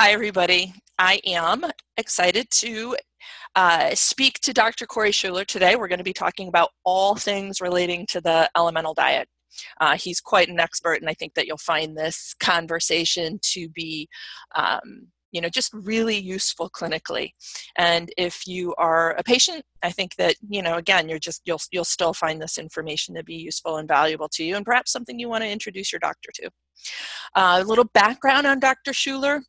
[0.00, 0.72] Hi, everybody.
[0.96, 1.64] I am
[1.96, 2.96] excited to
[3.56, 4.86] uh, speak to Dr.
[4.86, 5.74] Corey Schuler today.
[5.74, 9.28] We're going to be talking about all things relating to the elemental diet.
[9.80, 14.08] Uh, he's quite an expert, and I think that you'll find this conversation to be
[14.54, 17.32] um, you know just really useful clinically
[17.76, 21.60] and if you are a patient i think that you know again you're just you'll
[21.70, 25.18] you'll still find this information to be useful and valuable to you and perhaps something
[25.18, 26.46] you want to introduce your doctor to
[27.34, 29.42] uh, a little background on dr schuler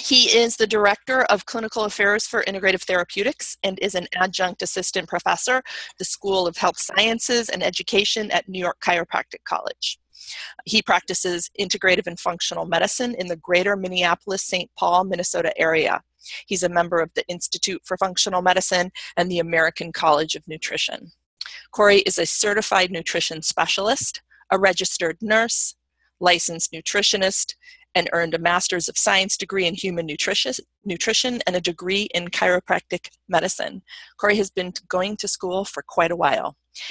[0.00, 5.08] he is the Director of Clinical Affairs for Integrative Therapeutics and is an adjunct assistant
[5.08, 5.62] professor
[5.98, 9.98] the School of Health Sciences and Education at New York Chiropractic College.
[10.64, 14.70] He practices integrative and functional medicine in the greater Minneapolis St.
[14.78, 16.00] Paul, Minnesota area.
[16.46, 21.12] He's a member of the Institute for Functional Medicine and the American College of Nutrition.
[21.72, 25.74] Corey is a certified nutrition specialist, a registered nurse,
[26.20, 27.54] licensed nutritionist,
[27.94, 33.10] and earned a Master's of Science degree in Human Nutrition and a degree in Chiropractic
[33.28, 33.82] Medicine.
[34.18, 36.56] Corey has been going to school for quite a while.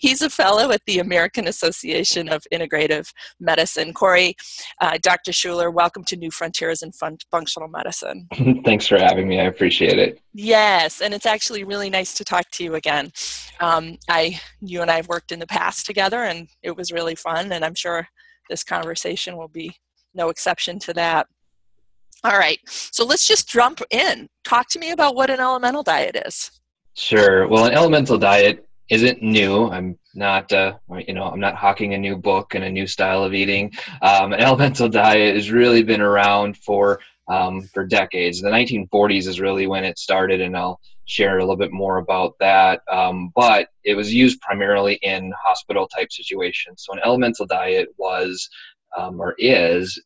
[0.00, 3.92] He's a fellow at the American Association of Integrative Medicine.
[3.92, 4.36] Corey,
[4.80, 5.32] uh, Dr.
[5.32, 8.28] Schuler, welcome to New Frontiers in Fun- Functional Medicine.
[8.64, 9.40] Thanks for having me.
[9.40, 10.20] I appreciate it.
[10.32, 13.10] Yes, and it's actually really nice to talk to you again.
[13.60, 17.16] Um, I, you and I have worked in the past together, and it was really
[17.16, 18.06] fun, and I'm sure
[18.48, 19.76] this conversation will be
[20.14, 21.26] no exception to that.
[22.24, 24.28] All right, so let's just jump in.
[24.42, 26.50] Talk to me about what an elemental diet is.
[26.94, 27.46] Sure.
[27.46, 29.68] Well, an elemental diet isn't new.
[29.68, 30.74] I'm not, uh,
[31.06, 33.72] you know, I'm not hawking a new book and a new style of eating.
[34.00, 38.40] Um, an elemental diet has really been around for um, for decades.
[38.40, 42.34] The 1940s is really when it started, and I'll share a little bit more about
[42.40, 42.82] that.
[42.90, 46.84] Um, but it was used primarily in hospital type situations.
[46.84, 48.48] So an elemental diet was
[48.96, 50.00] um, or is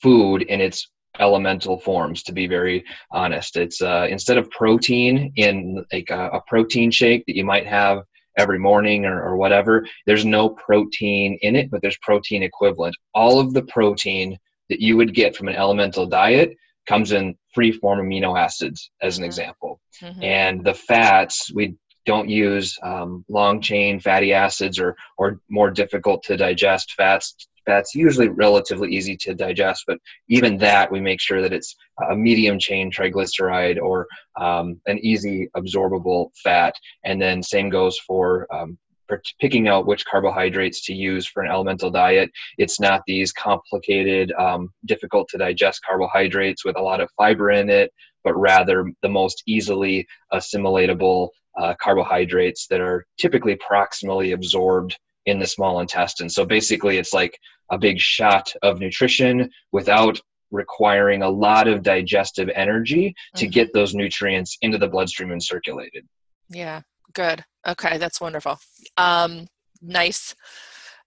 [0.00, 0.88] food in its
[1.20, 6.40] elemental forms to be very honest it's uh, instead of protein in like a, a,
[6.46, 8.02] protein shake that you might have
[8.38, 13.38] every morning or, or whatever there's no protein in it but there's protein equivalent all
[13.38, 14.38] of the protein
[14.72, 16.56] that you would get from an elemental diet
[16.88, 19.26] comes in free form amino acids as an mm-hmm.
[19.26, 20.22] example mm-hmm.
[20.22, 21.74] and the fats we
[22.06, 27.94] don't use um, long chain fatty acids or or more difficult to digest fats fats
[27.94, 31.76] usually relatively easy to digest but even that we make sure that it's
[32.10, 34.06] a medium chain triglyceride or
[34.40, 36.74] um, an easy absorbable fat
[37.04, 38.78] and then same goes for um,
[39.40, 42.30] picking out which carbohydrates to use for an elemental diet.
[42.58, 47.68] It's not these complicated, um, difficult to digest carbohydrates with a lot of fiber in
[47.68, 47.92] it,
[48.24, 51.28] but rather the most easily assimilatable
[51.58, 56.28] uh, carbohydrates that are typically proximally absorbed in the small intestine.
[56.28, 57.38] So basically, it's like
[57.70, 63.50] a big shot of nutrition without requiring a lot of digestive energy to mm-hmm.
[63.50, 66.06] get those nutrients into the bloodstream and circulated.
[66.50, 66.82] Yeah,
[67.14, 67.44] good.
[67.66, 68.58] Okay, that's wonderful.
[68.96, 69.46] Um,
[69.80, 70.34] nice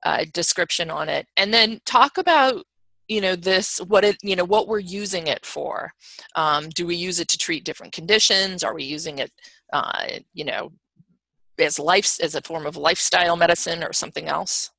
[0.03, 1.27] uh, description on it.
[1.38, 2.66] And then talk about
[3.07, 5.93] you know this what it you know what we're using it for
[6.35, 9.31] um, do we use it to treat different conditions are we using it
[9.73, 10.71] uh, you know
[11.59, 14.72] as life as a form of lifestyle medicine or something else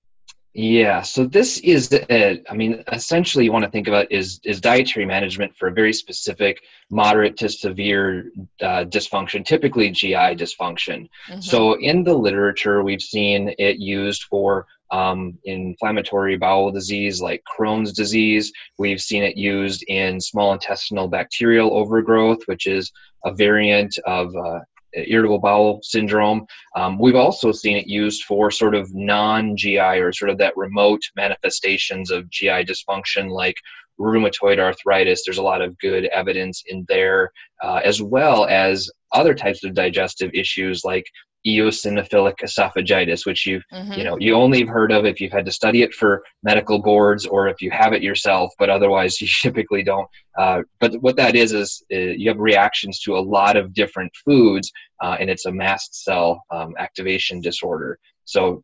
[0.59, 5.05] yeah, so this is, I mean, essentially, you want to think about is is dietary
[5.05, 8.31] management for a very specific, moderate to severe
[8.63, 11.11] uh, dysfunction, typically GI dysfunction.
[11.29, 11.41] Mm-hmm.
[11.41, 17.93] So, in the literature, we've seen it used for um, inflammatory bowel disease like Crohn's
[17.93, 18.51] disease.
[18.79, 22.93] We've seen it used in small intestinal bacterial overgrowth, which is
[23.27, 24.61] a variant of uh,
[24.97, 26.47] irritable bowel syndrome.
[26.75, 30.57] Um, we've also seen it used for sort of non GI or sort of that
[30.57, 33.57] remote manifestations of GI dysfunction like
[33.99, 35.23] rheumatoid arthritis.
[35.25, 39.75] There's a lot of good evidence in there, uh, as well as other types of
[39.75, 41.07] digestive issues like
[41.47, 43.93] eosinophilic esophagitis, which you mm-hmm.
[43.93, 46.81] you know you only have heard of if you've had to study it for medical
[46.81, 50.09] boards or if you have it yourself, but otherwise you typically don't.
[50.39, 54.13] Uh, but what that is is uh, you have reactions to a lot of different
[54.25, 54.73] foods,
[55.03, 57.99] uh, and it's a mast cell um, activation disorder.
[58.25, 58.63] So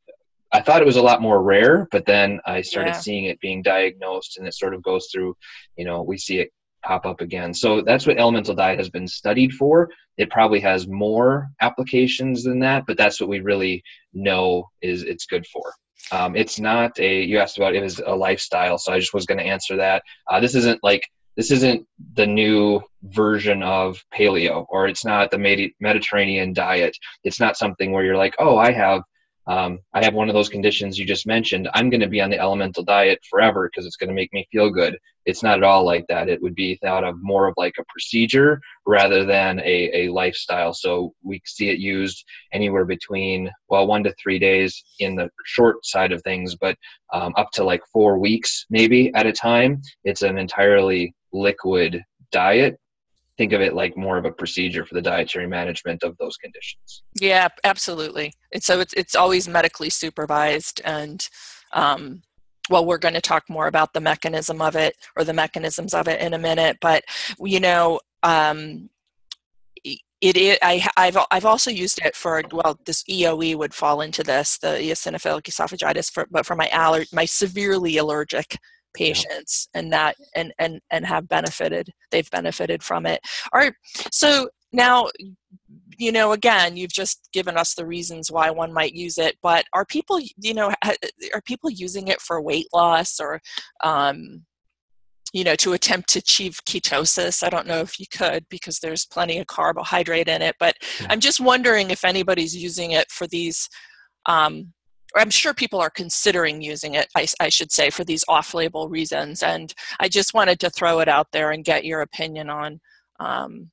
[0.53, 3.01] I thought it was a lot more rare, but then I started yeah.
[3.01, 5.35] seeing it being diagnosed, and it sort of goes through.
[5.77, 6.51] You know, we see it
[6.83, 7.55] pop up again.
[7.55, 9.91] So that's what elemental diet has been studied for.
[10.19, 13.83] It probably has more applications than that, but that's what we really
[14.13, 15.73] know is it's good for.
[16.11, 19.39] Um, it's not a you asked about it a lifestyle, so I just was going
[19.39, 20.03] to answer that.
[20.29, 25.73] Uh, this isn't like this isn't the new version of paleo, or it's not the
[25.81, 26.97] Mediterranean diet.
[27.25, 29.03] It's not something where you're like, oh, I have
[29.47, 31.69] um, I have one of those conditions you just mentioned.
[31.75, 34.47] I'm going to be on the elemental diet forever because it's going to make me
[34.53, 34.97] feel good.
[35.25, 36.29] It's not at all like that.
[36.29, 40.75] It would be thought of more of like a procedure rather than a, a lifestyle.
[40.75, 45.85] So we see it used anywhere between, well, one to three days in the short
[45.85, 46.77] side of things, but
[47.13, 49.81] um, up to like four weeks maybe at a time.
[50.05, 52.79] It's an entirely liquid diet
[53.43, 57.03] think of it like more of a procedure for the dietary management of those conditions.
[57.21, 58.33] Yeah, absolutely.
[58.55, 61.29] And so it's it's always medically supervised, and
[61.73, 62.23] um,
[62.71, 66.07] well, we're going to talk more about the mechanism of it or the mechanisms of
[66.07, 66.77] it in a minute.
[66.81, 67.03] But
[67.41, 68.89] you know, um,
[69.85, 70.57] it is.
[70.63, 74.69] I, I've I've also used it for well, this EOE would fall into this, the
[74.69, 78.57] eosinophilic esophagitis, for, but for my aller- my severely allergic
[78.95, 79.81] patients yeah.
[79.81, 83.21] and that and and and have benefited they've benefited from it
[83.53, 83.75] all right
[84.11, 85.09] so now
[85.99, 89.65] you know again you've just given us the reasons why one might use it but
[89.73, 93.41] are people you know are people using it for weight loss or
[93.85, 94.43] um,
[95.33, 99.07] you know to attempt to achieve ketosis i don't know if you could because there's
[99.07, 101.07] plenty of carbohydrate in it but yeah.
[101.11, 103.69] i'm just wondering if anybody's using it for these
[104.27, 104.73] um,
[105.17, 108.89] I'm sure people are considering using it, I, I, should say, for these off label
[108.89, 109.43] reasons.
[109.43, 112.81] And I just wanted to throw it out there and get your opinion on
[113.21, 113.71] um,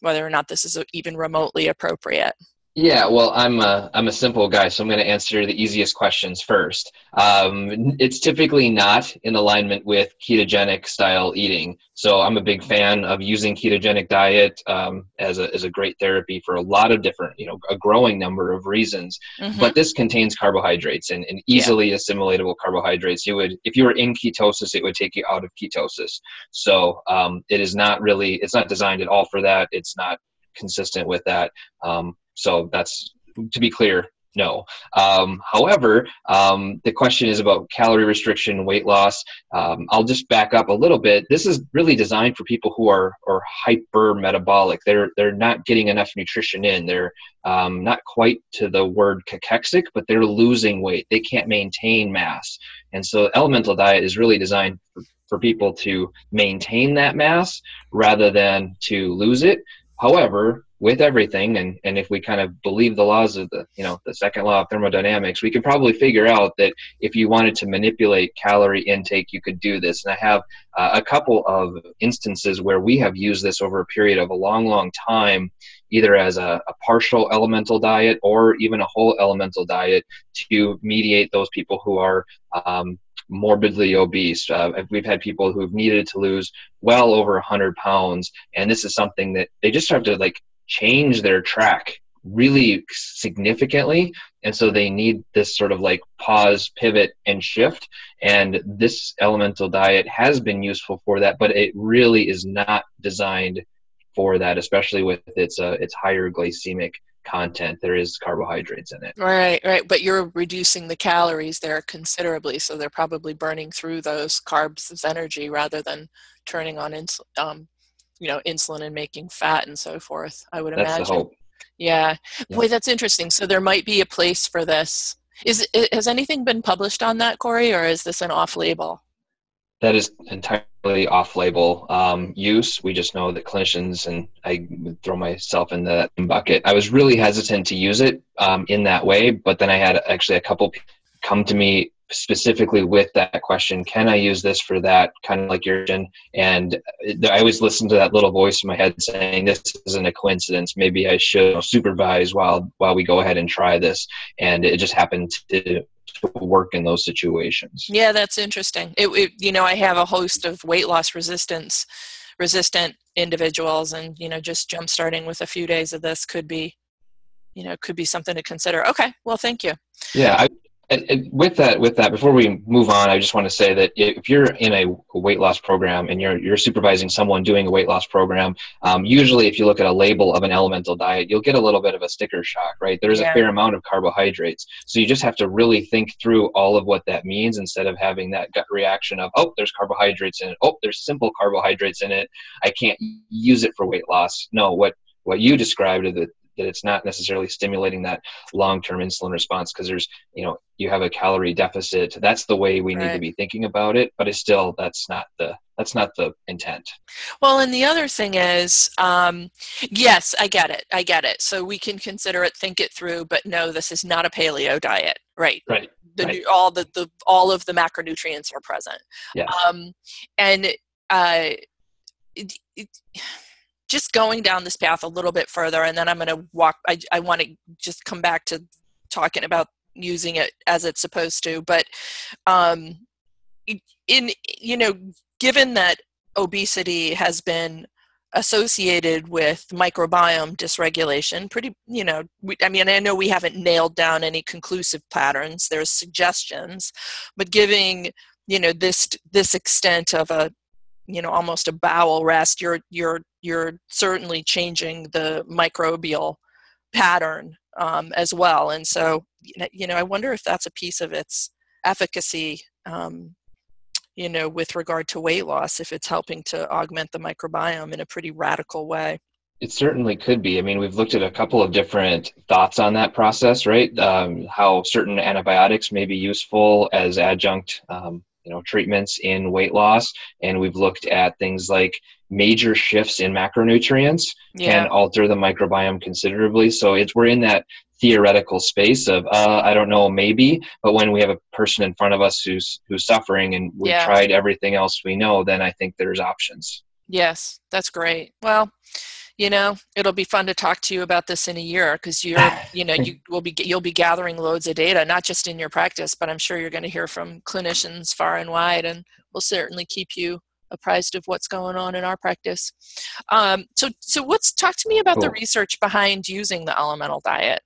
[0.00, 2.34] whether or not this is even remotely appropriate.
[2.76, 5.94] Yeah, well, I'm a, I'm a simple guy, so I'm going to answer the easiest
[5.94, 6.92] questions first.
[7.16, 11.78] Um, it's typically not in alignment with ketogenic style eating.
[11.94, 15.96] So I'm a big fan of using ketogenic diet um, as, a, as a great
[16.00, 19.20] therapy for a lot of different, you know, a growing number of reasons.
[19.38, 19.60] Mm-hmm.
[19.60, 21.94] But this contains carbohydrates and, and easily yeah.
[21.94, 23.24] assimilatable carbohydrates.
[23.24, 26.20] You would, if you were in ketosis, it would take you out of ketosis.
[26.50, 29.68] So um, it is not really, it's not designed at all for that.
[29.70, 30.18] It's not
[30.56, 31.52] consistent with that.
[31.84, 33.14] Um, so that's
[33.52, 34.64] to be clear, no.
[34.96, 39.22] Um, however, um, the question is about calorie restriction, weight loss.
[39.52, 41.24] Um, I'll just back up a little bit.
[41.30, 44.80] This is really designed for people who are are hyper metabolic.
[44.84, 46.86] They're they're not getting enough nutrition in.
[46.86, 47.12] They're
[47.44, 51.06] um, not quite to the word cachexic, but they're losing weight.
[51.10, 52.58] They can't maintain mass,
[52.92, 58.30] and so elemental diet is really designed for, for people to maintain that mass rather
[58.30, 59.60] than to lose it.
[60.00, 63.82] However, with everything and, and if we kind of believe the laws of the you
[63.82, 67.54] know the second law of thermodynamics we can probably figure out that if you wanted
[67.54, 70.42] to manipulate calorie intake you could do this and i have
[70.76, 74.34] uh, a couple of instances where we have used this over a period of a
[74.34, 75.50] long long time
[75.90, 80.04] either as a, a partial elemental diet or even a whole elemental diet
[80.34, 82.26] to mediate those people who are
[82.66, 82.98] um,
[83.30, 84.50] morbidly obese.
[84.50, 86.52] Uh, we've had people who've needed to lose
[86.82, 91.22] well over 100 pounds, and this is something that they just have to like change
[91.22, 94.12] their track really significantly.
[94.42, 97.88] And so they need this sort of like pause pivot and shift.
[98.22, 103.62] And this elemental diet has been useful for that but it really is not designed
[104.14, 106.92] for that especially with its uh, its higher glycemic
[107.24, 107.78] content.
[107.80, 109.14] There is carbohydrates in it.
[109.18, 109.86] Right right.
[109.86, 115.04] But you're reducing the calories there considerably so they're probably burning through those carbs as
[115.04, 116.08] energy rather than
[116.46, 117.68] turning on ins- um,
[118.18, 121.30] you know insulin and making fat and so forth i would that's imagine
[121.78, 122.16] yeah.
[122.48, 126.44] yeah boy that's interesting so there might be a place for this is has anything
[126.44, 129.02] been published on that corey or is this an off label
[129.80, 132.82] that is entirely off-label um, use.
[132.82, 134.66] We just know that clinicians and I
[135.02, 136.62] throw myself in that bucket.
[136.64, 140.00] I was really hesitant to use it um, in that way, but then I had
[140.08, 140.72] actually a couple
[141.22, 145.48] come to me specifically with that question can i use this for that kind of
[145.48, 145.84] like your
[146.34, 146.80] and
[147.30, 150.76] i always listen to that little voice in my head saying this isn't a coincidence.
[150.76, 154.06] Maybe i should supervise while while we go ahead and try this.
[154.38, 155.84] And it just happened to
[156.34, 157.86] work in those situations.
[157.88, 158.94] Yeah that's interesting.
[158.96, 161.86] It, it, you know i have a host of weight loss resistance
[162.38, 166.48] resistant individuals and you know just jump starting with a few days of this could
[166.48, 166.74] be
[167.54, 168.86] you know could be something to consider.
[168.88, 169.12] Okay.
[169.24, 169.72] Well thank you.
[170.14, 170.48] Yeah I,
[170.90, 173.74] and, and, with that, with that, before we move on, I just want to say
[173.74, 177.70] that if you're in a weight loss program and you're you're supervising someone doing a
[177.70, 181.30] weight loss program, um, usually if you look at a label of an elemental diet,
[181.30, 182.98] you'll get a little bit of a sticker shock, right?
[183.00, 183.30] There's yeah.
[183.30, 186.84] a fair amount of carbohydrates, so you just have to really think through all of
[186.84, 190.58] what that means instead of having that gut reaction of, oh, there's carbohydrates in it,
[190.62, 192.28] oh, there's simple carbohydrates in it,
[192.62, 192.98] I can't
[193.28, 194.48] use it for weight loss.
[194.52, 198.20] No, what what you described, the that it's not necessarily stimulating that
[198.52, 202.16] long-term insulin response because there's you know you have a calorie deficit.
[202.20, 203.06] That's the way we right.
[203.06, 206.32] need to be thinking about it but it's still that's not the that's not the
[206.46, 206.88] intent.
[207.40, 209.50] Well and the other thing is um,
[209.90, 210.84] yes i get it.
[210.92, 211.40] I get it.
[211.42, 214.80] So we can consider it think it through but no this is not a paleo
[214.80, 215.18] diet.
[215.36, 215.62] Right.
[215.68, 215.90] Right.
[216.16, 216.44] The right.
[216.50, 219.00] all the, the all of the macronutrients are present.
[219.34, 219.46] Yeah.
[219.66, 219.92] um
[220.38, 220.68] and
[221.10, 221.50] uh
[222.36, 222.88] it, it,
[223.94, 226.74] just going down this path a little bit further and then i'm going to walk
[226.88, 228.64] i, I want to just come back to
[229.08, 231.84] talking about using it as it's supposed to but
[232.48, 233.06] um
[234.08, 234.94] in you know
[235.38, 236.00] given that
[236.36, 237.86] obesity has been
[238.32, 243.94] associated with microbiome dysregulation pretty you know we, i mean i know we haven't nailed
[243.94, 246.90] down any conclusive patterns there's suggestions
[247.36, 248.10] but giving
[248.48, 250.50] you know this this extent of a
[251.06, 256.36] you know almost a bowel rest you're you're you're certainly changing the microbial
[256.92, 259.24] pattern um, as well and so
[259.72, 261.50] you know i wonder if that's a piece of its
[261.84, 263.34] efficacy um,
[264.16, 268.00] you know with regard to weight loss if it's helping to augment the microbiome in
[268.00, 269.18] a pretty radical way
[269.60, 270.58] it certainly could be.
[270.58, 273.96] I mean, we've looked at a couple of different thoughts on that process, right?
[273.98, 279.72] Um, how certain antibiotics may be useful as adjunct um, you know treatments in weight
[279.72, 281.94] loss and we've looked at things like
[282.30, 284.24] major shifts in macronutrients
[284.54, 284.70] yeah.
[284.70, 287.64] can alter the microbiome considerably so it's we're in that
[288.00, 291.94] theoretical space of uh, i don't know maybe but when we have a person in
[291.94, 294.04] front of us who's who's suffering and we've yeah.
[294.04, 298.70] tried everything else we know then i think there's options yes that's great well
[299.36, 302.24] you know it'll be fun to talk to you about this in a year because
[302.24, 302.40] you're
[302.72, 305.68] you know you will be you'll be gathering loads of data not just in your
[305.68, 309.40] practice but i'm sure you're going to hear from clinicians far and wide and we'll
[309.40, 310.38] certainly keep you
[310.70, 312.72] apprised of what's going on in our practice
[313.30, 315.24] um, so so what's talk to me about cool.
[315.24, 317.60] the research behind using the elemental diet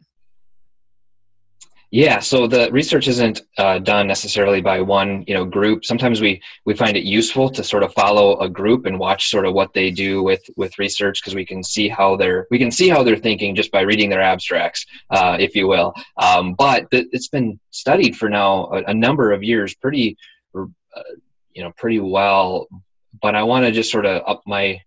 [1.91, 5.87] yeah, so the research isn't uh, done necessarily by one, you know, group.
[5.87, 9.47] Sometimes we we find it useful to sort of follow a group and watch sort
[9.47, 12.71] of what they do with with research because we can see how they're we can
[12.71, 15.95] see how they're thinking just by reading their abstracts, uh, if you will.
[16.19, 20.19] Um, but th- it's been studied for now a, a number of years, pretty,
[20.55, 21.03] uh,
[21.55, 22.69] you know, pretty well.
[23.23, 24.83] But I want to just sort of up my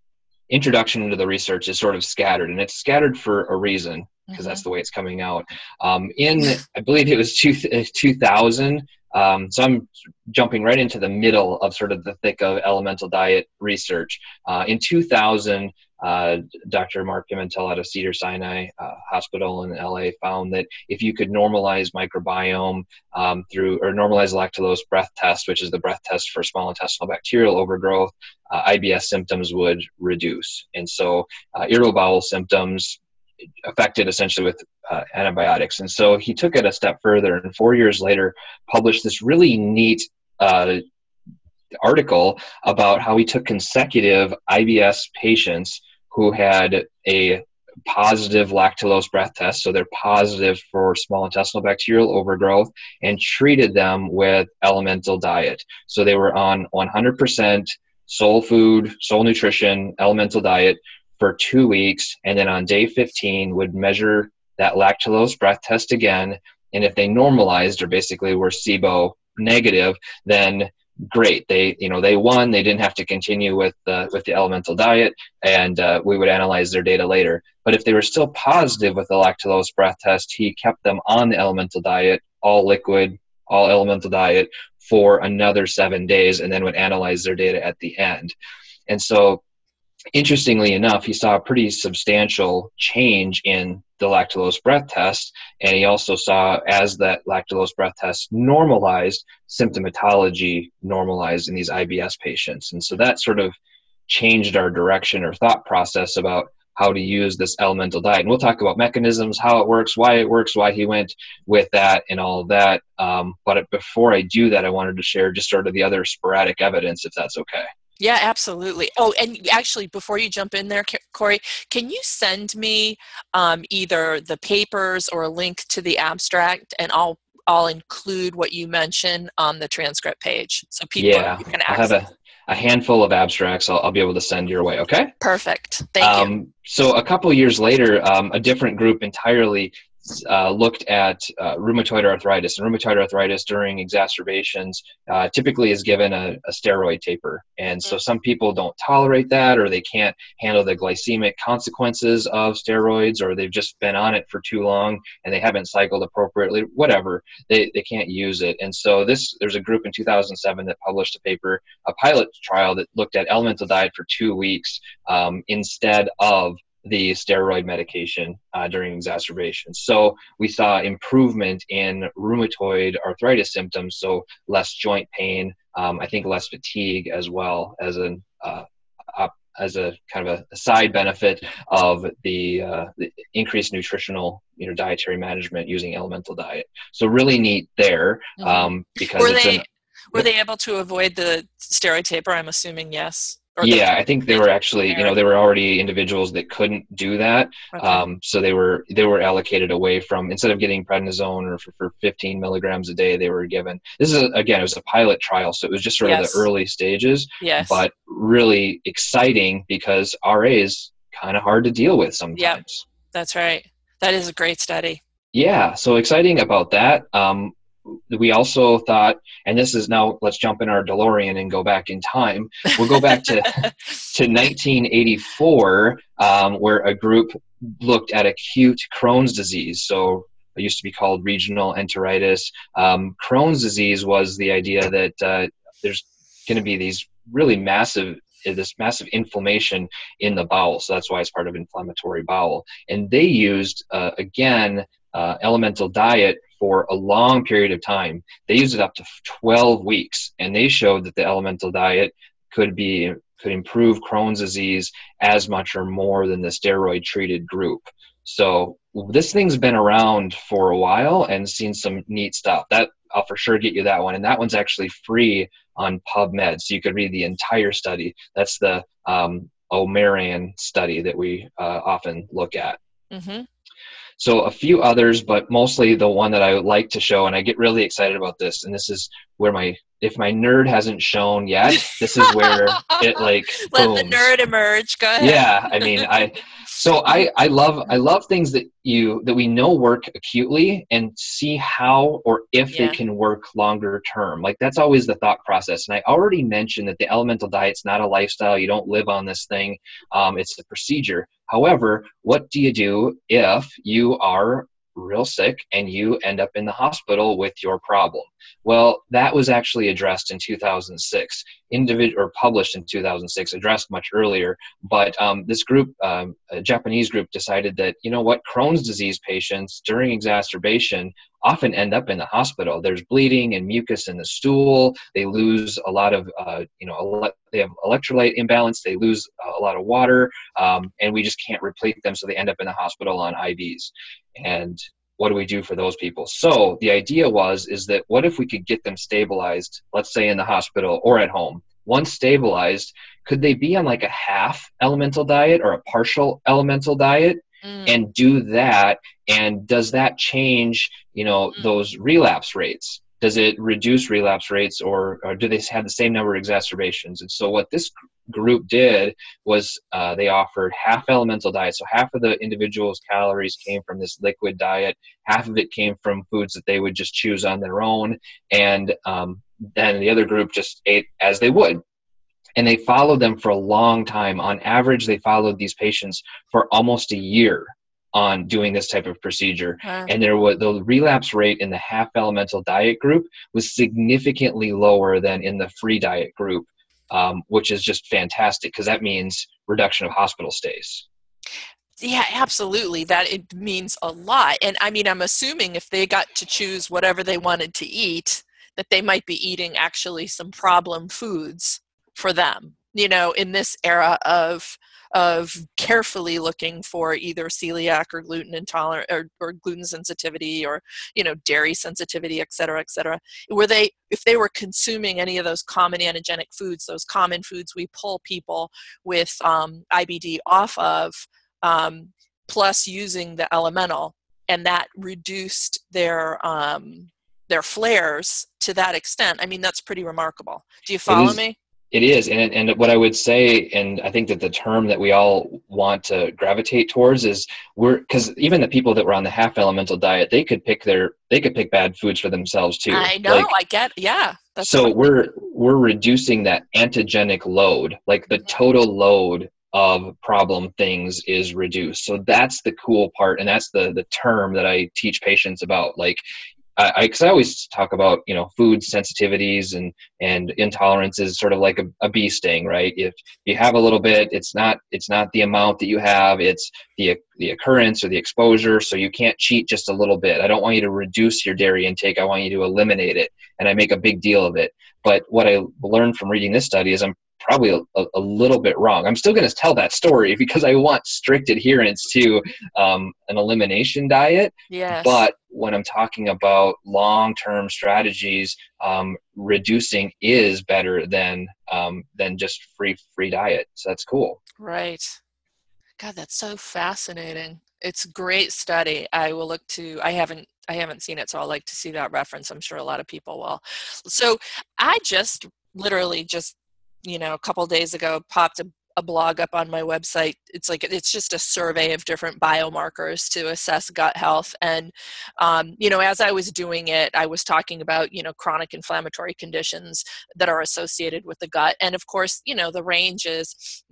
[0.52, 4.46] introduction into the research is sort of scattered, and it's scattered for a reason because
[4.46, 4.70] that's mm-hmm.
[4.70, 5.46] the way it's coming out.
[5.82, 6.44] Um, in
[6.76, 8.88] I believe it was two, uh, 2000.
[9.14, 9.90] Um, so I'm
[10.30, 14.20] jumping right into the middle of sort of the thick of elemental diet research.
[14.48, 16.38] Uh, in 2000, uh,
[16.70, 17.04] Dr.
[17.04, 21.30] Mark Pimentel out of Cedar Sinai uh, Hospital in LA found that if you could
[21.30, 22.84] normalize microbiome
[23.16, 27.10] um, through or normalize lactulose breath test, which is the breath test for small intestinal
[27.10, 28.12] bacterial overgrowth,
[28.52, 30.68] uh, IBS symptoms would reduce.
[30.74, 33.00] And so, uh, irritable bowel symptoms,
[33.66, 35.80] affected essentially with uh, antibiotics.
[35.80, 38.36] And so he took it a step further and four years later
[38.70, 40.02] published this really neat
[40.40, 40.78] uh,
[41.82, 47.44] article about how he took consecutive IBS patients who had a
[47.86, 52.70] positive lactulose breath test, so they're positive for small intestinal bacterial overgrowth,
[53.02, 55.64] and treated them with elemental diet.
[55.88, 57.66] So they were on 100%
[58.06, 60.78] sole food, sole nutrition, elemental diet
[61.18, 66.38] for two weeks, and then on day 15 would measure that lactulose breath test again.
[66.74, 70.70] And if they normalized or basically were SIBO negative, then
[71.10, 71.48] great.
[71.48, 72.52] They you know they won.
[72.52, 76.30] They didn't have to continue with the with the elemental diet, and uh, we would
[76.30, 77.44] analyze their data later.
[77.64, 81.30] But if they were still positive with the lactulose breath test, he kept them on
[81.30, 86.76] the elemental diet, all liquid, all elemental diet for another seven days, and then would
[86.76, 88.34] analyze their data at the end.
[88.88, 89.44] And so
[90.14, 95.86] interestingly enough, he saw a pretty substantial change in the lactulose breath test, and he
[95.86, 102.74] also saw as that lactulose breath test normalized, symptomatology normalized in these IBS patients.
[102.74, 103.54] And so that sort of
[104.08, 108.22] changed our direction or thought process about how to use this elemental diet.
[108.22, 111.14] And we'll talk about mechanisms, how it works, why it works, why he went
[111.46, 112.82] with that, and all of that.
[112.98, 116.06] Um, but before I do that, I wanted to share just sort of the other
[116.06, 117.66] sporadic evidence, if that's okay.
[118.02, 118.90] Yeah, absolutely.
[118.98, 121.40] Oh, and actually, before you jump in there, Corey,
[121.70, 122.98] can you send me
[123.36, 128.54] um, either the papers or a link to the abstract, and I'll I'll include what
[128.54, 131.92] you mentioned on the transcript page, so people yeah, can access.
[131.92, 132.10] I have
[132.48, 133.70] a, a handful of abstracts.
[133.70, 134.80] I'll, I'll be able to send your way.
[134.80, 135.14] Okay.
[135.20, 135.84] Perfect.
[135.94, 136.54] Thank um, you.
[136.66, 139.74] So a couple years later, um, a different group entirely
[140.30, 142.58] uh, looked at uh, rheumatoid arthritis.
[142.58, 147.44] And rheumatoid arthritis during exacerbations uh, typically is given a, a, steroid taper.
[147.60, 152.56] And so some people don't tolerate that, or they can't handle the glycemic consequences of
[152.56, 156.62] steroids, or they've just been on it for too long and they haven't cycled appropriately,
[156.74, 157.24] whatever.
[157.50, 158.58] They, they can't use it.
[158.60, 162.76] And so this there's a group in 2007 that published a paper, a pilot trial
[162.76, 168.68] that looked at elemental diet for two weeks um, instead of the steroid medication uh,
[168.68, 169.74] during exacerbation.
[169.74, 176.26] So we saw improvement in rheumatoid arthritis symptoms, so less joint pain, um, I think
[176.26, 178.64] less fatigue as well as an uh,
[179.60, 184.74] as a kind of a, side benefit of the, uh, the, increased nutritional you know
[184.74, 186.66] dietary management using elemental diet.
[186.94, 188.48] So really neat there mm-hmm.
[188.48, 189.64] um, because were they an,
[190.14, 192.32] were they able to avoid the steroid taper?
[192.32, 196.32] I'm assuming yes yeah, I think they were actually, you know, there were already individuals
[196.34, 197.50] that couldn't do that.
[197.76, 197.86] Okay.
[197.86, 201.74] Um, so they were they were allocated away from instead of getting prednisone or for,
[201.78, 203.80] for 15 milligrams a day, they were given.
[204.00, 206.28] This is a, again, it was a pilot trial, so it was just sort yes.
[206.28, 207.28] of the early stages.
[207.42, 207.68] Yes.
[207.70, 212.42] But really exciting because RA is kind of hard to deal with sometimes.
[212.42, 212.66] Yep,
[213.12, 213.66] that's right.
[214.00, 215.04] That is a great study.
[215.34, 217.04] Yeah, so exciting about that.
[217.14, 217.54] Um,
[218.18, 221.90] we also thought, and this is now, let's jump in our DeLorean and go back
[221.90, 222.50] in time.
[222.78, 227.32] We'll go back to, to 1984, um, where a group
[227.82, 229.84] looked at acute Crohn's disease.
[229.84, 232.52] So it used to be called regional enteritis.
[232.76, 235.48] Um, Crohn's disease was the idea that uh,
[235.82, 236.04] there's
[236.48, 239.88] going to be these really massive this massive inflammation
[240.20, 244.10] in the bowel so that's why it's part of inflammatory bowel and they used uh,
[244.18, 248.24] again uh, elemental diet for a long period of time.
[248.48, 249.06] They used it up to
[249.42, 252.14] 12 weeks, and they showed that the elemental diet
[252.54, 257.82] could be could improve Crohn's disease as much or more than the steroid treated group.
[258.24, 258.78] So
[259.10, 262.66] this thing's been around for a while and seen some neat stuff.
[262.70, 266.62] That I'll for sure get you that one, and that one's actually free on PubMed,
[266.62, 268.14] so you could read the entire study.
[268.36, 272.80] That's the um, O'Morain study that we uh, often look at.
[273.12, 273.42] Mm-hmm.
[274.22, 277.36] So a few others, but mostly the one that I would like to show, and
[277.36, 278.64] I get really excited about this.
[278.64, 282.68] And this is where my if my nerd hasn't shown yet, this is where
[283.02, 284.02] it like let booms.
[284.02, 285.00] the nerd emerge.
[285.00, 285.28] Go ahead.
[285.28, 286.34] Yeah, I mean, I
[286.82, 291.12] so I I love I love things that you that we know work acutely and
[291.16, 292.88] see how or if yeah.
[292.88, 294.42] they can work longer term.
[294.42, 295.88] Like that's always the thought process.
[295.88, 298.58] And I already mentioned that the elemental diet's not a lifestyle.
[298.58, 299.78] You don't live on this thing.
[300.12, 301.28] Um, it's a procedure.
[301.46, 306.66] However, what do you do if you are real sick and you end up in
[306.66, 308.24] the hospital with your problem.
[308.64, 314.58] Well, that was actually addressed in 2006, individual or published in 2006, addressed much earlier.
[314.84, 319.20] But um, this group, um, a Japanese group, decided that you know what, Crohn's disease
[319.28, 322.82] patients during exacerbation often end up in the hospital.
[322.82, 324.96] There's bleeding and mucus in the stool.
[325.16, 328.82] They lose a lot of, uh, you know, ele- they have electrolyte imbalance.
[328.82, 329.28] They lose
[329.58, 332.58] a lot of water, um, and we just can't replace them, so they end up
[332.60, 333.92] in the hospital on IVs
[334.44, 334.80] and
[335.18, 338.40] what do we do for those people so the idea was is that what if
[338.40, 342.94] we could get them stabilized let's say in the hospital or at home once stabilized
[343.28, 347.90] could they be on like a half elemental diet or a partial elemental diet mm.
[347.90, 351.64] and do that and does that change you know mm.
[351.64, 356.12] those relapse rates does it reduce relapse rates or, or, do they have the same
[356.12, 357.22] number of exacerbations?
[357.22, 357.92] And so what this
[358.32, 361.76] group did was uh, they offered half elemental diet.
[361.76, 365.96] So half of the individual's calories came from this liquid diet, half of it came
[366.02, 368.18] from foods that they would just choose on their own.
[368.52, 369.42] And um,
[369.76, 371.82] then the other group just ate as they would.
[372.56, 374.40] And they followed them for a long time.
[374.40, 377.66] On average, they followed these patients for almost a year
[378.14, 379.78] on doing this type of procedure.
[379.84, 380.06] Wow.
[380.10, 385.20] And there was the relapse rate in the half elemental diet group was significantly lower
[385.20, 386.66] than in the free diet group,
[387.10, 391.08] um, which is just fantastic because that means reduction of hospital stays.
[392.00, 393.04] Yeah, absolutely.
[393.04, 394.58] That it means a lot.
[394.62, 398.44] And I mean, I'm assuming if they got to choose whatever they wanted to eat,
[398.76, 401.82] that they might be eating actually some problem foods
[402.22, 404.78] for them, you know, in this era of
[405.14, 410.82] of carefully looking for either celiac or gluten intolerant or, or gluten sensitivity or
[411.16, 415.38] you know dairy sensitivity et cetera et cetera were they if they were consuming any
[415.38, 418.72] of those common antigenic foods those common foods we pull people
[419.04, 421.14] with um, ibd off of
[421.62, 422.08] um,
[422.48, 424.16] plus using the elemental
[424.48, 427.10] and that reduced their um,
[427.50, 430.64] their flares to that extent i mean that's pretty remarkable.
[430.88, 431.58] Do you follow me
[431.92, 435.00] It is, and and what I would say, and I think that the term that
[435.00, 439.26] we all want to gravitate towards is we're because even the people that were on
[439.26, 442.78] the half elemental diet, they could pick their they could pick bad foods for themselves
[442.78, 442.94] too.
[442.94, 444.36] I know, like, I get, yeah.
[444.62, 451.54] so we're we're reducing that antigenic load, like the total load of problem things is
[451.54, 452.06] reduced.
[452.06, 455.98] So that's the cool part, and that's the the term that I teach patients about.
[455.98, 456.20] Like
[456.96, 461.54] I, cause I always talk about, you know, food sensitivities and, and intolerance is sort
[461.54, 462.94] of like a, a bee sting, right?
[462.96, 463.14] If
[463.46, 466.72] you have a little bit, it's not, it's not the amount that you have, it's
[466.98, 468.80] the, the occurrence or the exposure.
[468.80, 470.42] So you can't cheat just a little bit.
[470.42, 472.20] I don't want you to reduce your dairy intake.
[472.20, 473.32] I want you to eliminate it.
[473.60, 474.72] And I make a big deal of it.
[475.04, 478.78] But what I learned from reading this study is I'm probably a, a, little bit
[478.78, 479.06] wrong.
[479.06, 482.42] I'm still going to tell that story because I want strict adherence to
[482.78, 484.54] um, an elimination diet.
[484.70, 485.04] Yes.
[485.04, 492.38] But when I'm talking about long term strategies, um, reducing is better than um, than
[492.38, 493.68] just free free diet.
[493.76, 494.42] So that's cool.
[494.58, 495.04] Right.
[496.00, 497.60] God, that's so fascinating.
[497.82, 499.08] It's great study.
[499.14, 500.00] I will look to.
[500.04, 502.50] I haven't I haven't seen it, so I'll like to see that reference.
[502.50, 503.60] I'm sure a lot of people will.
[504.08, 504.38] So
[504.80, 506.56] I just literally just
[507.04, 510.70] you know a couple days ago popped a, a blog up on my website it's
[510.70, 514.92] like it's just a survey of different biomarkers to assess gut health and
[515.40, 518.74] um, you know as i was doing it i was talking about you know chronic
[518.74, 520.04] inflammatory conditions
[520.36, 523.84] that are associated with the gut and of course you know the range is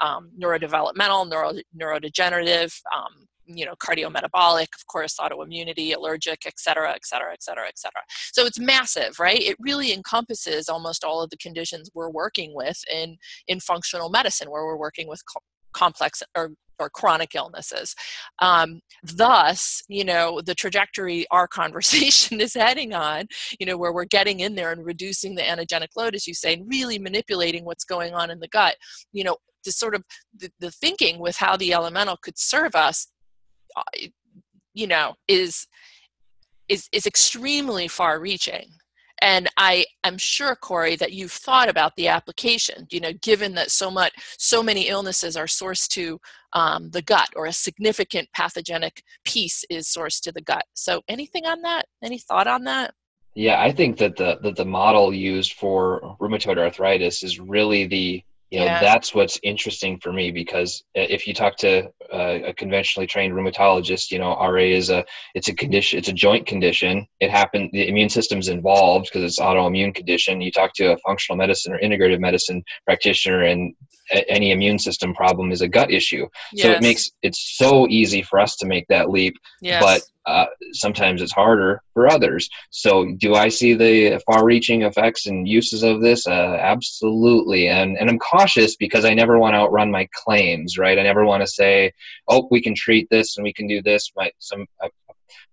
[0.00, 7.04] um, neurodevelopmental neuro, neurodegenerative um, you know cardiometabolic of course autoimmunity allergic et cetera et
[7.04, 11.30] cetera et cetera et cetera so it's massive right it really encompasses almost all of
[11.30, 15.40] the conditions we're working with in in functional medicine where we're working with co-
[15.72, 17.94] complex or or chronic illnesses.
[18.40, 23.26] Um, thus, you know, the trajectory our conversation is heading on,
[23.58, 26.54] you know, where we're getting in there and reducing the antigenic load, as you say,
[26.54, 28.76] and really manipulating what's going on in the gut,
[29.12, 30.04] you know, the sort of
[30.36, 33.08] the, the thinking with how the elemental could serve us
[34.74, 35.66] you know is
[36.68, 38.68] is is extremely far reaching
[39.20, 43.70] and i am sure corey that you've thought about the application you know given that
[43.70, 46.18] so much so many illnesses are sourced to
[46.52, 50.64] um, the gut or a significant pathogenic piece is sourced to the gut.
[50.74, 51.86] So anything on that?
[52.02, 52.94] Any thought on that?
[53.34, 58.24] Yeah i think that the that the model used for rheumatoid arthritis is really the
[58.50, 58.80] you know yeah.
[58.80, 63.34] that's what's interesting for me because uh, if you talk to a, a conventionally trained
[63.34, 67.70] rheumatologist you know ra is a it's a condition it's a joint condition it happened
[67.72, 71.78] the immune system's involved because it's autoimmune condition you talk to a functional medicine or
[71.80, 73.74] integrative medicine practitioner and
[74.28, 76.26] any immune system problem is a gut issue.
[76.52, 76.64] Yes.
[76.64, 79.82] So it makes it's so easy for us to make that leap, yes.
[79.82, 82.48] but uh, sometimes it's harder for others.
[82.70, 86.26] So do I see the far-reaching effects and uses of this?
[86.26, 90.76] Uh, absolutely, and and I'm cautious because I never want to outrun my claims.
[90.78, 90.98] Right?
[90.98, 91.92] I never want to say,
[92.28, 94.12] oh, we can treat this and we can do this.
[94.16, 94.88] My some uh,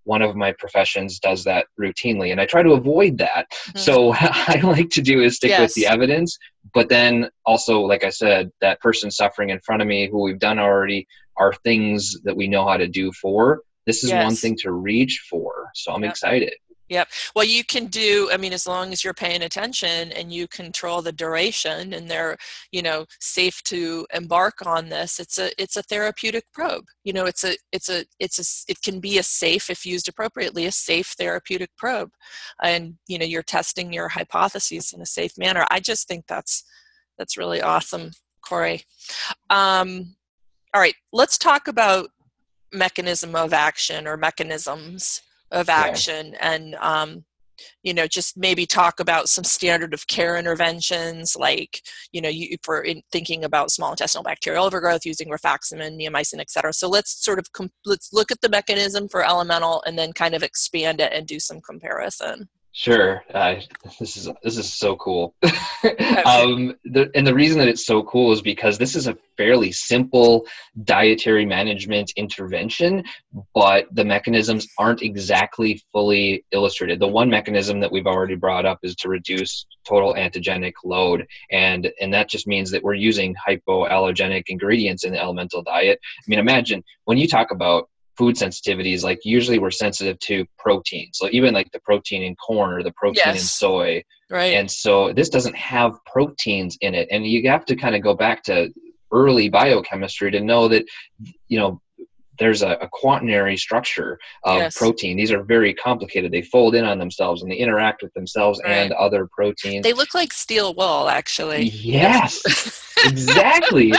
[0.04, 3.80] one of my professions does that routinely and i try to avoid that mm-hmm.
[3.80, 5.60] so what i like to do is stick yes.
[5.60, 6.38] with the evidence
[6.74, 10.40] but then also like i said that person suffering in front of me who we've
[10.40, 11.08] done already
[11.38, 14.24] are things that we know how to do for this is yes.
[14.24, 16.12] one thing to reach for so i'm yep.
[16.12, 16.54] excited
[16.90, 17.10] Yep.
[17.36, 21.02] Well, you can do, I mean, as long as you're paying attention and you control
[21.02, 22.38] the duration and they're,
[22.72, 26.86] you know, safe to embark on this, it's a, it's a therapeutic probe.
[27.04, 30.08] You know, it's a, it's a, it's a, it can be a safe, if used
[30.08, 32.12] appropriately, a safe therapeutic probe.
[32.62, 35.66] And, you know, you're testing your hypotheses in a safe manner.
[35.72, 36.64] I just think that's,
[37.18, 38.12] that's really awesome,
[38.48, 38.84] Corey.
[39.50, 40.16] Um,
[40.74, 42.10] all right, let's talk about
[42.76, 46.54] mechanism of action or mechanisms of action yeah.
[46.54, 47.24] and um,
[47.84, 52.58] you know just maybe talk about some standard of care interventions like you know you
[52.64, 57.40] for in thinking about small intestinal bacterial overgrowth using rifaximin neomycin etc so let's sort
[57.40, 61.14] of com- let's look at the mechanism for elemental and then kind of expand it
[61.14, 63.24] and do some comparison Sure.
[63.34, 63.56] Uh,
[64.00, 65.34] this is this is so cool.
[66.26, 69.72] um, the, and the reason that it's so cool is because this is a fairly
[69.72, 70.46] simple
[70.84, 73.06] dietary management intervention,
[73.54, 77.00] but the mechanisms aren't exactly fully illustrated.
[77.00, 81.90] The one mechanism that we've already brought up is to reduce total antigenic load, and
[82.02, 85.98] and that just means that we're using hypoallergenic ingredients in the elemental diet.
[86.04, 91.10] I mean, imagine when you talk about food sensitivities like usually we're sensitive to protein
[91.14, 93.36] so even like the protein in corn or the protein yes.
[93.36, 97.76] in soy right and so this doesn't have proteins in it and you have to
[97.76, 98.72] kind of go back to
[99.12, 100.86] early biochemistry to know that
[101.48, 101.82] you know
[102.40, 104.78] there's a, a quaternary structure of yes.
[104.78, 105.18] protein.
[105.18, 106.32] These are very complicated.
[106.32, 108.72] They fold in on themselves and they interact with themselves right.
[108.72, 109.84] and other proteins.
[109.84, 111.64] They look like steel wool, actually.
[111.66, 113.94] Yes, exactly.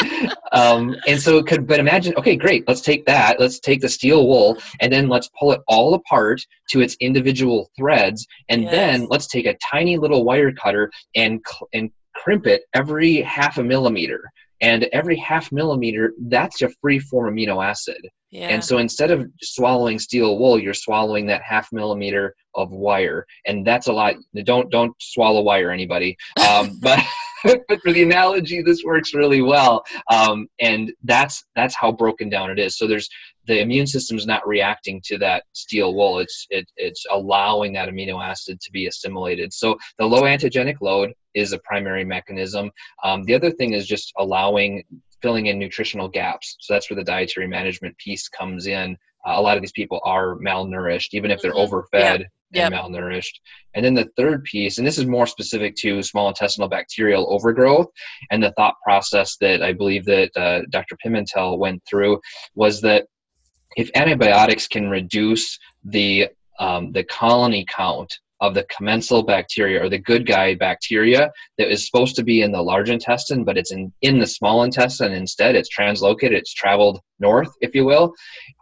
[0.52, 2.66] um, and so it could, but imagine, okay, great.
[2.68, 3.40] Let's take that.
[3.40, 7.70] Let's take the steel wool and then let's pull it all apart to its individual
[7.76, 8.72] threads, and yes.
[8.72, 13.62] then let's take a tiny little wire cutter and and crimp it every half a
[13.62, 18.08] millimeter and every half millimeter that's a free form amino acid.
[18.30, 18.48] Yeah.
[18.48, 23.26] and so instead of swallowing steel wool you're swallowing that half millimeter of wire.
[23.46, 24.14] And that's a lot
[24.44, 26.16] don't don't swallow wire anybody.
[26.48, 26.98] Um, but
[27.68, 29.84] but for the analogy this works really well.
[30.10, 32.76] Um, and that's that's how broken down it is.
[32.78, 33.08] So there's
[33.46, 36.18] the immune system is not reacting to that steel wool.
[36.18, 39.52] It's it, it's allowing that amino acid to be assimilated.
[39.52, 42.70] So the low antigenic load is a primary mechanism.
[43.04, 44.82] Um, the other thing is just allowing
[45.22, 46.56] filling in nutritional gaps.
[46.60, 48.96] So that's where the dietary management piece comes in.
[49.26, 51.74] Uh, a lot of these people are malnourished even if they're mm-hmm.
[51.74, 52.20] overfed.
[52.20, 52.82] yeah and yep.
[52.82, 53.40] malnourished.
[53.74, 57.88] And then the third piece, and this is more specific to small intestinal bacterial overgrowth,
[58.30, 60.96] and the thought process that I believe that uh, Dr.
[61.04, 62.20] Pimentel went through
[62.54, 63.06] was that
[63.76, 66.28] if antibiotics can reduce the
[66.58, 71.86] um, the colony count of the commensal bacteria or the good guy bacteria that is
[71.86, 75.54] supposed to be in the large intestine, but it's in, in the small intestine instead.
[75.54, 78.12] It's translocated, it's traveled north, if you will.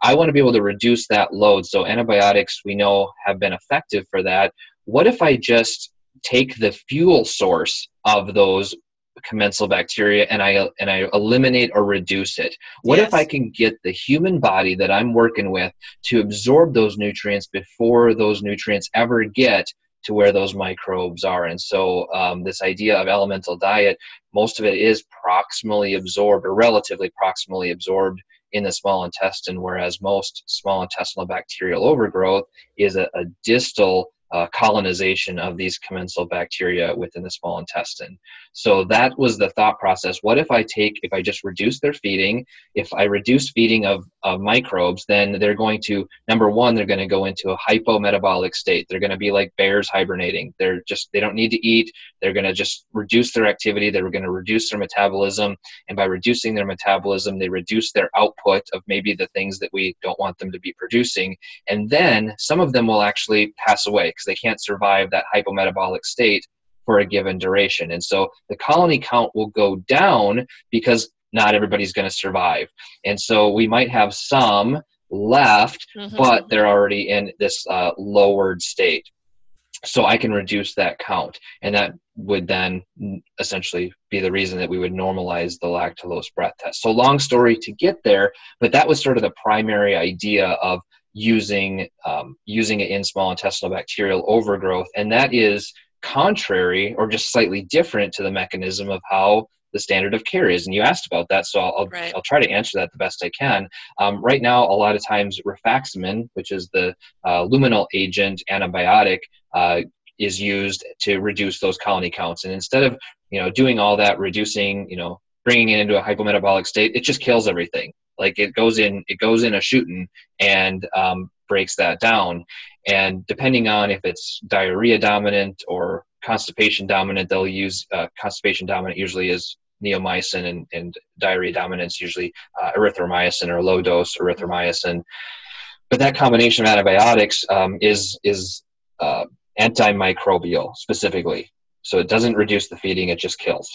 [0.01, 1.65] I want to be able to reduce that load.
[1.65, 4.53] So, antibiotics we know have been effective for that.
[4.85, 5.91] What if I just
[6.23, 8.73] take the fuel source of those
[9.23, 12.55] commensal bacteria and I and I eliminate or reduce it.
[12.83, 13.07] What yes.
[13.07, 15.71] if I can get the human body that I'm working with
[16.05, 19.67] to absorb those nutrients before those nutrients ever get
[20.03, 21.45] to where those microbes are?
[21.45, 23.97] And so um, this idea of elemental diet,
[24.33, 30.01] most of it is proximally absorbed or relatively proximally absorbed in the small intestine, whereas
[30.01, 32.45] most small intestinal bacterial overgrowth
[32.77, 38.17] is a, a distal uh, colonization of these commensal bacteria within the small intestine.
[38.53, 40.19] So that was the thought process.
[40.21, 44.05] What if I take, if I just reduce their feeding, if I reduce feeding of,
[44.23, 48.55] of microbes, then they're going to, number one, they're going to go into a hypometabolic
[48.55, 48.87] state.
[48.89, 50.53] They're going to be like bears hibernating.
[50.57, 51.91] They're just, they don't need to eat.
[52.21, 53.89] They're going to just reduce their activity.
[53.89, 55.55] They're going to reduce their metabolism.
[55.87, 59.95] And by reducing their metabolism, they reduce their output of maybe the things that we
[60.01, 61.37] don't want them to be producing.
[61.67, 66.03] And then some of them will actually pass away because they can't survive that hypometabolic
[66.03, 66.45] state
[66.85, 67.91] for a given duration.
[67.91, 72.67] And so the colony count will go down because not everybody's going to survive.
[73.03, 76.15] And so we might have some left, mm-hmm.
[76.15, 79.05] but they're already in this uh, lowered state.
[79.83, 81.39] So I can reduce that count.
[81.61, 82.81] And that would then
[83.39, 86.81] essentially be the reason that we would normalize the lactulose breath test.
[86.81, 90.79] So, long story to get there, but that was sort of the primary idea of
[91.15, 95.73] using um, using it in small intestinal bacterial overgrowth, and that is
[96.03, 100.67] contrary or just slightly different to the mechanism of how the standard of care is.
[100.67, 102.13] And you asked about that, so I'll, right.
[102.15, 103.67] I'll try to answer that the best I can.
[103.97, 109.19] Um, right now, a lot of times rifaximin, which is the uh, luminal agent antibiotic,
[109.53, 109.81] uh,
[110.19, 112.43] is used to reduce those colony counts.
[112.43, 112.97] And instead of
[113.31, 117.03] you know doing all that, reducing, you know, bringing it into a hypometabolic state, it
[117.03, 117.93] just kills everything.
[118.17, 120.07] Like it goes in, it goes in a shooting
[120.39, 122.45] and um, breaks that down.
[122.87, 128.97] And depending on if it's diarrhea dominant or constipation dominant, they'll use uh, constipation dominant
[128.97, 135.03] usually is neomycin and, and diarrhea dominance usually uh, erythromycin or low dose erythromycin.
[135.89, 138.63] But that combination of antibiotics um, is is
[138.99, 139.25] uh,
[139.59, 141.51] antimicrobial specifically.
[141.83, 143.69] So it doesn't reduce the feeding; it just kills.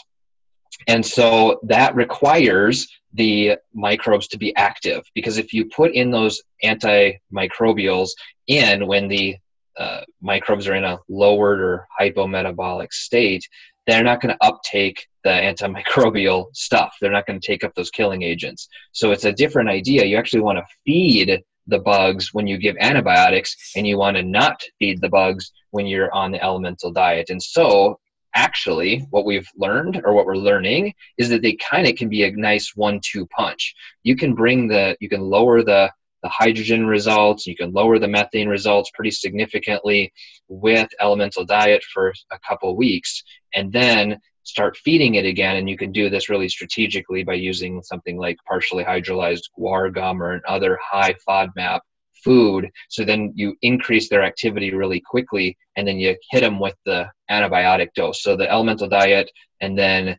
[0.87, 6.43] And so that requires the microbes to be active because if you put in those
[6.65, 8.11] antimicrobials
[8.47, 9.37] in when the
[9.79, 13.47] uh, microbes are in a lowered or hypometabolic state,
[13.87, 16.97] they're not going to uptake the antimicrobial stuff.
[17.01, 18.69] They're not going to take up those killing agents.
[18.93, 20.05] So it's a different idea.
[20.05, 24.23] You actually want to feed the bugs when you give antibiotics, and you want to
[24.23, 27.31] not feed the bugs when you're on the elemental diet.
[27.31, 27.99] And so
[28.35, 32.25] actually what we've learned or what we're learning is that they kind of can be
[32.25, 33.75] a nice one-two punch.
[34.03, 35.91] You can bring the you can lower the
[36.23, 40.13] the hydrogen results you can lower the methane results pretty significantly
[40.49, 43.23] with elemental diet for a couple weeks
[43.55, 47.83] and then start feeding it again and you can do this really strategically by using
[47.83, 51.81] something like partially hydrolyzed guar gum or another high fodmap
[52.25, 56.75] food so then you increase their activity really quickly and then you hit them with
[56.87, 59.31] the antibiotic dose so the elemental diet
[59.61, 60.17] and then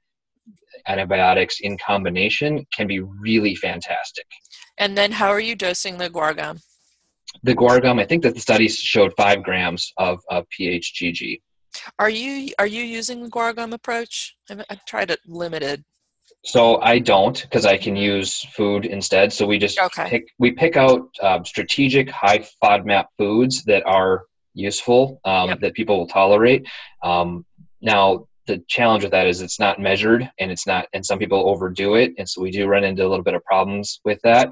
[0.87, 4.25] antibiotics in combination can be really fantastic
[4.81, 6.59] And then how are you dosing the guar gum?
[7.43, 11.39] The guar gum, I think that the studies showed five grams of, of PHGG.
[11.99, 14.35] Are you are you using the guar gum approach?
[14.49, 15.85] I've, I've tried it limited.
[16.43, 19.31] So I don't because I can use food instead.
[19.31, 20.09] So we just Okay.
[20.09, 25.59] pick we pick out um, strategic high FODMAP foods that are useful um, Yep.
[25.61, 26.67] that people will tolerate.
[27.03, 27.45] Um,
[27.81, 31.47] now the challenge with that is it's not measured and it's not and some people
[31.47, 34.49] overdo it and so we do run into a little bit of problems with that.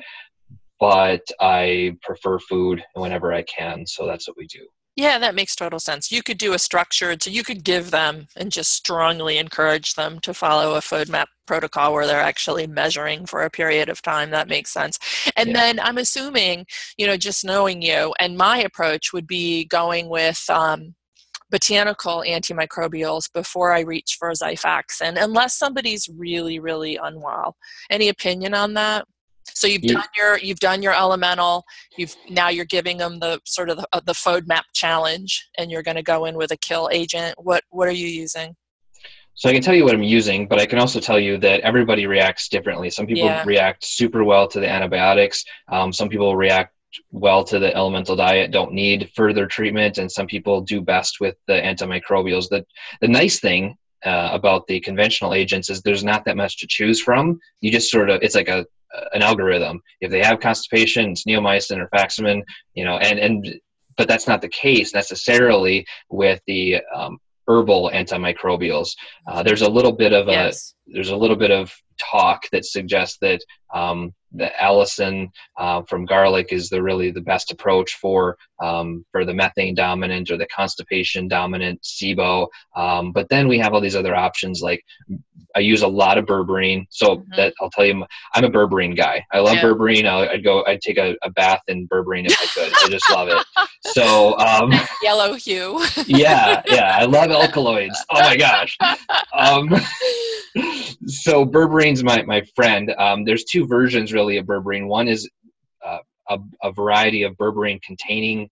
[0.80, 4.66] But I prefer food whenever I can, so that's what we do.
[5.00, 6.12] Yeah, that makes total sense.
[6.12, 10.20] You could do a structured, so you could give them and just strongly encourage them
[10.20, 14.30] to follow a FODMAP protocol where they're actually measuring for a period of time.
[14.32, 15.00] That makes sense.
[15.38, 15.54] And Yeah.
[15.54, 16.66] then I'm assuming,
[16.98, 20.96] you know, just knowing you, and my approach would be going with um,
[21.50, 27.56] botanical antimicrobials before I reach for Xifaxan, unless somebody's really, really unwell.
[27.90, 29.08] Any opinion on that?
[29.54, 31.64] So you've Ye- done your you've done your elemental.
[31.98, 35.84] You've now you're giving them the sort of the, uh, the FODMAP challenge, and you're
[35.84, 37.36] going to go in with a kill agent.
[37.38, 38.56] What what are you using?
[39.36, 41.62] So I can tell you what I'm using, but I can also tell you that
[41.62, 42.90] everybody reacts differently.
[42.90, 43.44] Some people Yeah.
[43.46, 45.46] react super well to the antibiotics.
[45.70, 46.74] Um, some people react
[47.12, 51.36] well to the elemental diet, don't need further treatment, and some people do best with
[51.48, 52.50] the antimicrobials.
[52.50, 52.66] The
[53.00, 57.00] the nice thing uh, about the conventional agents is there's not that much to choose
[57.02, 57.40] from.
[57.62, 58.66] You just sort of it's like a
[59.14, 59.82] an algorithm.
[60.02, 62.42] If they have constipation, it's neomycin or rifaximin,
[62.74, 63.60] you know, and and
[63.98, 68.92] but that's not the case necessarily with the um, herbal antimicrobials.
[69.28, 70.74] Uh, there's a little bit of a yes.
[70.88, 73.42] there's a little bit of talk that suggests that
[73.74, 79.26] um, the allicin uh, from garlic is the really the best approach for um, for
[79.26, 82.48] the methane dominant or the constipation dominant SIBO.
[82.76, 84.84] Um, but then we have all these other options like
[85.56, 86.86] I use a lot of berberine.
[86.92, 87.36] So Mhm.
[87.36, 89.26] that I'll tell you, I'm a berberine guy.
[89.32, 89.64] I love Yeah.
[89.64, 90.06] berberine.
[90.06, 92.74] I'll, I'd go, I'd take a, a bath in berberine if I could.
[92.86, 93.44] I just love it.
[93.94, 95.82] So um, Yellow hue.
[96.06, 97.98] yeah, yeah, I love alkaloids.
[98.12, 98.78] Oh my gosh.
[99.34, 99.70] Um,
[101.08, 102.94] so berberine's my my friend.
[102.98, 104.88] Um, there's two versions really of berberine.
[104.88, 105.30] One is
[105.86, 108.50] uh, a, a variety of berberine containing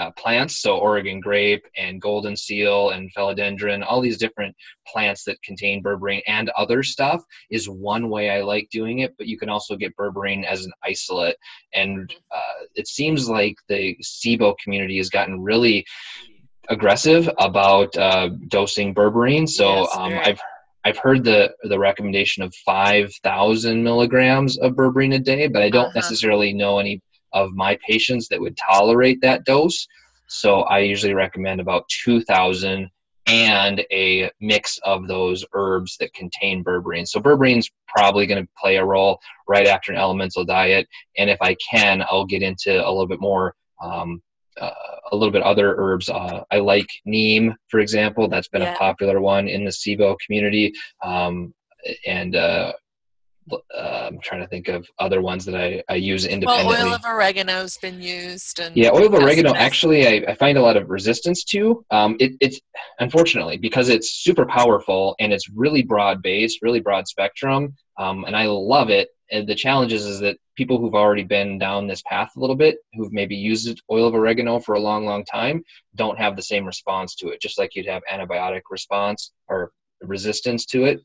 [0.00, 4.54] uh, plants, so Oregon grape and golden seal and phellodendron, all these different
[4.90, 9.10] plants that contain berberine and other stuff is one way I like doing it.
[9.18, 11.36] But you can also get berberine as an isolate,
[11.80, 15.84] and uh, it seems like the SIBO community has gotten really
[16.68, 19.48] aggressive about uh, dosing berberine.
[19.48, 20.12] So Yes, um.
[20.28, 20.40] I've
[20.82, 25.68] I've heard the the recommendation of five thousand milligrams of berberine a day, but I
[25.76, 26.02] don't Uh-huh.
[26.02, 27.02] necessarily know any
[27.32, 29.86] of my patients that would tolerate that dose.
[30.28, 32.90] So I usually recommend about two thousand
[33.26, 37.06] and a mix of those herbs that contain berberine.
[37.06, 40.88] So berberine's probably going to play a role right after an elemental diet,
[41.18, 44.22] and if I can, I'll get into a little bit more um,
[44.60, 44.70] uh,
[45.12, 46.08] a little bit other herbs.
[46.08, 48.28] Uh, I like neem, for example.
[48.28, 48.74] That's been Yeah.
[48.74, 50.72] a popular one in the SIBO community.
[51.02, 51.54] Um,
[52.06, 52.72] and uh,
[53.52, 56.76] uh, I'm trying to think of other ones that I, I use well, independently.
[56.76, 60.62] oil of oregano's been used, and Yeah, oil of oregano actually I, I find a
[60.62, 61.84] lot of resistance to.
[61.90, 62.60] Um, it, it's
[62.98, 68.36] unfortunately because it's super powerful and it's really broad based, really broad spectrum, um, and
[68.36, 69.08] I love it.
[69.32, 72.56] And the challenge is, is that people who've already been down this path a little
[72.56, 75.62] bit, who've maybe used oil of oregano for a long, long time,
[75.94, 77.40] don't have the same response to it.
[77.40, 79.70] Just like you'd have antibiotic response or
[80.02, 81.00] resistance to it.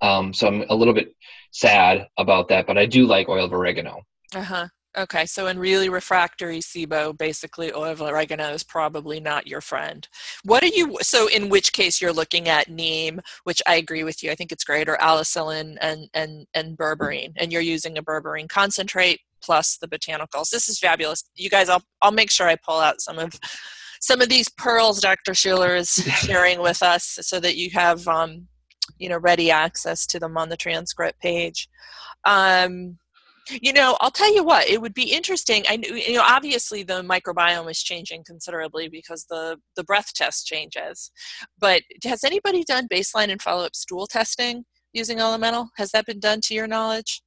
[0.00, 1.14] Um, so I'm a little bit
[1.52, 4.02] sad about that, but I do like oil of oregano.
[4.34, 4.68] Uh huh.
[4.98, 10.08] Okay, so in really refractory SIBO, basically oil of oregano is probably not your friend.
[10.42, 10.96] What are you?
[11.02, 14.30] So in which case you're looking at neem, which I agree with you.
[14.30, 18.48] I think it's great, or allicin and and and berberine, and you're using a berberine
[18.48, 20.48] concentrate plus the botanicals.
[20.48, 21.68] This is fabulous, you guys.
[21.68, 23.38] I'll I'll make sure I pull out some of
[24.00, 25.34] some of these pearls Dr.
[25.34, 28.48] Schuler is sharing with us, so that you have um,
[28.98, 31.68] you know ready access to them on the transcript page.
[32.24, 32.98] Um,
[33.48, 35.64] you know, I'll tell you what, it would be interesting.
[35.68, 41.10] I you know, obviously the microbiome is changing considerably because the the breath test changes.
[41.58, 45.68] But has anybody done baseline and follow up stool testing using Elemental?
[45.76, 47.22] Has that been done to your knowledge?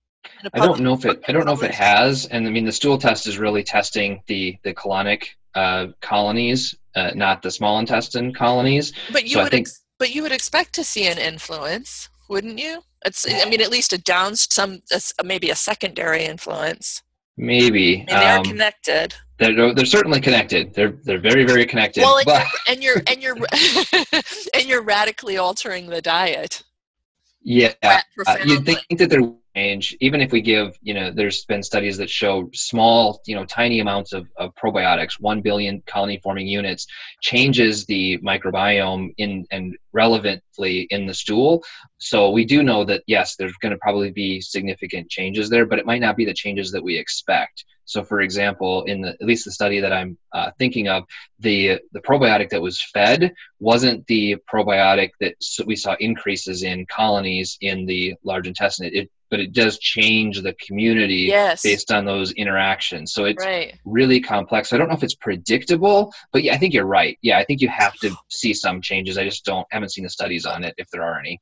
[0.54, 1.24] I don't know if it.
[1.28, 2.26] I don't know if it has.
[2.26, 7.12] And I mean, the stool test is really testing the the colonic uh, colonies, uh,
[7.16, 8.94] not the small intestine colonies.
[9.12, 12.10] But you so I would, think- ex- but you would expect to see an influence,
[12.30, 12.82] wouldn't you?
[13.06, 17.04] It's, I mean, at least a down some, a maybe a secondary influence.
[17.38, 19.16] Maybe I mean, they're um, connected.
[19.38, 20.74] they're they're certainly connected.
[20.74, 22.02] They're they're very very connected.
[22.02, 22.20] Well,
[22.68, 23.38] and you're and you're
[24.54, 26.64] and you're radically altering the diet.
[27.42, 29.22] yeah, uh, you'd think that there
[29.56, 33.46] change even if we give you know there's been studies that show small you know
[33.46, 36.88] tiny amounts of, of probiotics 1 billion colony forming units
[37.22, 41.64] changes the microbiome in and relevantly in the stool.
[41.98, 45.80] So we do know that yes there's going to probably be significant changes there but
[45.80, 47.66] it might not be the changes that we expect.
[47.86, 51.06] So, for example, in the, at least the study that I'm uh, thinking of,
[51.40, 55.34] the the probiotic that was fed wasn't the probiotic that
[55.66, 58.92] we saw increases in colonies in the large intestine.
[58.94, 61.62] It, but it does change the community yes.
[61.62, 63.14] based on those interactions.
[63.14, 63.80] So it's right.
[63.86, 64.74] really complex.
[64.74, 67.18] I don't know if it's predictable, but yeah, I think you're right.
[67.22, 69.18] Yeah, I think you have to see some changes.
[69.18, 71.40] I just don't haven't seen the studies on it if there are any.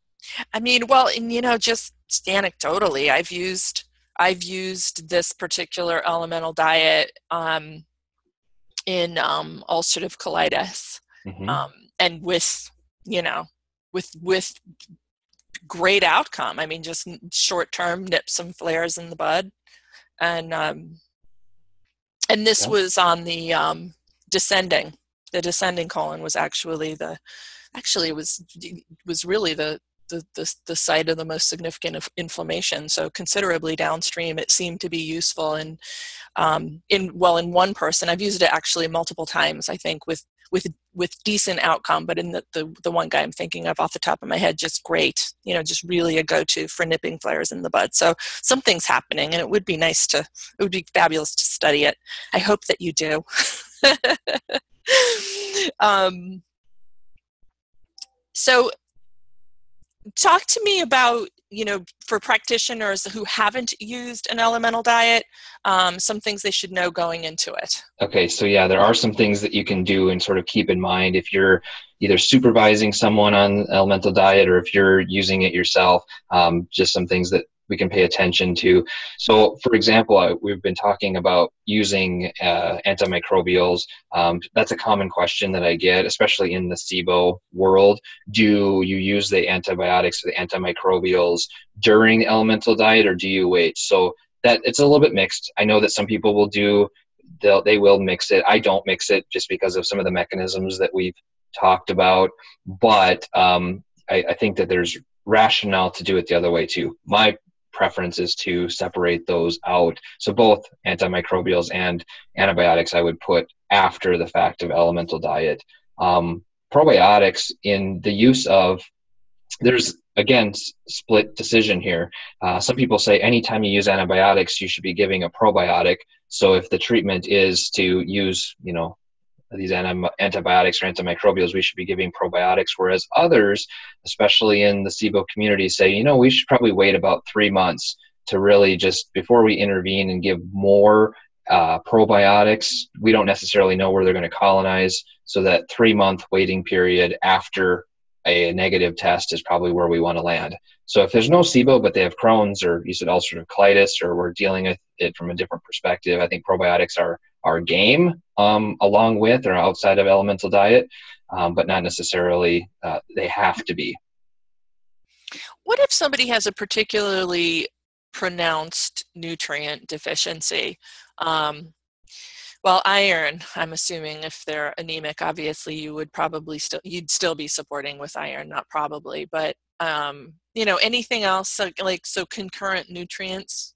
[0.53, 3.85] I mean, well, and you know, just anecdotally, I've used
[4.19, 7.85] I've used this particular elemental diet um,
[8.85, 11.47] in um, ulcerative colitis, mm-hmm.
[11.47, 12.69] um, and with
[13.05, 13.45] you know,
[13.93, 14.53] with with
[15.67, 16.59] great outcome.
[16.59, 19.51] I mean, just short term nip some flares in the bud,
[20.19, 20.99] and um,
[22.29, 22.71] and this yeah.
[22.71, 23.93] was on the um,
[24.29, 24.93] descending.
[25.33, 27.17] The descending colon was actually the
[27.75, 28.43] actually was
[29.05, 32.87] was really the the, the, the site of the most significant inflammation.
[32.89, 35.55] So considerably downstream, it seemed to be useful.
[35.55, 35.79] And
[36.35, 39.69] um, in well, in one person, I've used it actually multiple times.
[39.69, 40.67] I think with with
[40.97, 42.05] with decent outcome.
[42.05, 44.37] But in the, the the one guy I'm thinking of off the top of my
[44.37, 45.31] head, just great.
[45.43, 47.93] You know, just really a go-to for nipping flares in the bud.
[47.93, 50.19] So something's happening, and it would be nice to.
[50.19, 51.97] It would be fabulous to study it.
[52.33, 53.23] I hope that you do.
[55.79, 56.41] um,
[58.33, 58.71] so
[60.15, 65.23] talk to me about you know for practitioners who haven't used an elemental diet
[65.65, 67.83] um, some things they should know going into it.
[68.01, 70.69] Okay so yeah there are some things that you can do and sort of keep
[70.69, 71.61] in mind if you're
[71.99, 77.07] either supervising someone on elemental diet or if you're using it yourself um, just some
[77.07, 78.85] things that we can pay attention to.
[79.17, 83.83] So, for example, we've been talking about using uh, antimicrobials.
[84.13, 87.99] Um, that's a common question that I get, especially in the SIBO world.
[88.31, 91.43] Do you use the antibiotics or the antimicrobials
[91.79, 93.77] during the elemental diet, or do you wait?
[93.77, 94.13] So
[94.43, 95.51] that it's a little bit mixed.
[95.57, 96.89] I know that some people will do.
[97.41, 98.43] They'll, they will mix it.
[98.47, 101.15] I don't mix it just because of some of the mechanisms that we've
[101.59, 102.29] talked about.
[102.65, 106.97] But um, I, I think that there's rationale to do it the other way too.
[107.05, 107.37] My
[107.71, 109.99] preference is to separate those out.
[110.19, 112.03] So both antimicrobials and
[112.37, 115.63] antibiotics I would put after the fact of elemental diet.
[115.99, 116.43] Um,
[116.73, 118.81] probiotics in the use of
[119.61, 120.53] there's again
[120.87, 122.11] split decision here.
[122.41, 125.97] Uh, some people say anytime you use antibiotics, you should be giving a probiotic.
[126.27, 128.97] So if the treatment is to use, you know,
[129.51, 132.71] these antibiotics or antimicrobials, we should be giving probiotics.
[132.75, 133.67] Whereas others,
[134.05, 137.95] especially in the SIBO community, say, you know, we should probably wait about three months
[138.27, 141.15] to really just before we intervene and give more
[141.49, 142.73] uh, probiotics.
[142.99, 147.17] We don't necessarily know where they're going to colonize, so that three month waiting period
[147.23, 147.85] after
[148.25, 150.55] a negative test is probably where we want to land.
[150.85, 154.15] So if there's no SIBO, but they have Crohn's or you said ulcerative colitis, or
[154.15, 158.77] we're dealing with it from a different perspective, I think probiotics are our game um,
[158.81, 160.87] along with or outside of elemental diet,
[161.31, 163.95] um, but not necessarily uh, they have to be.
[165.63, 167.67] What if somebody has a particularly
[168.13, 170.77] pronounced nutrient deficiency?
[171.17, 171.73] Um,
[172.63, 173.41] well, iron.
[173.55, 178.17] I'm assuming if they're anemic, obviously you would probably still you'd still be supporting with
[178.17, 183.73] iron, not probably, but um, you know anything else like, like so concurrent nutrients.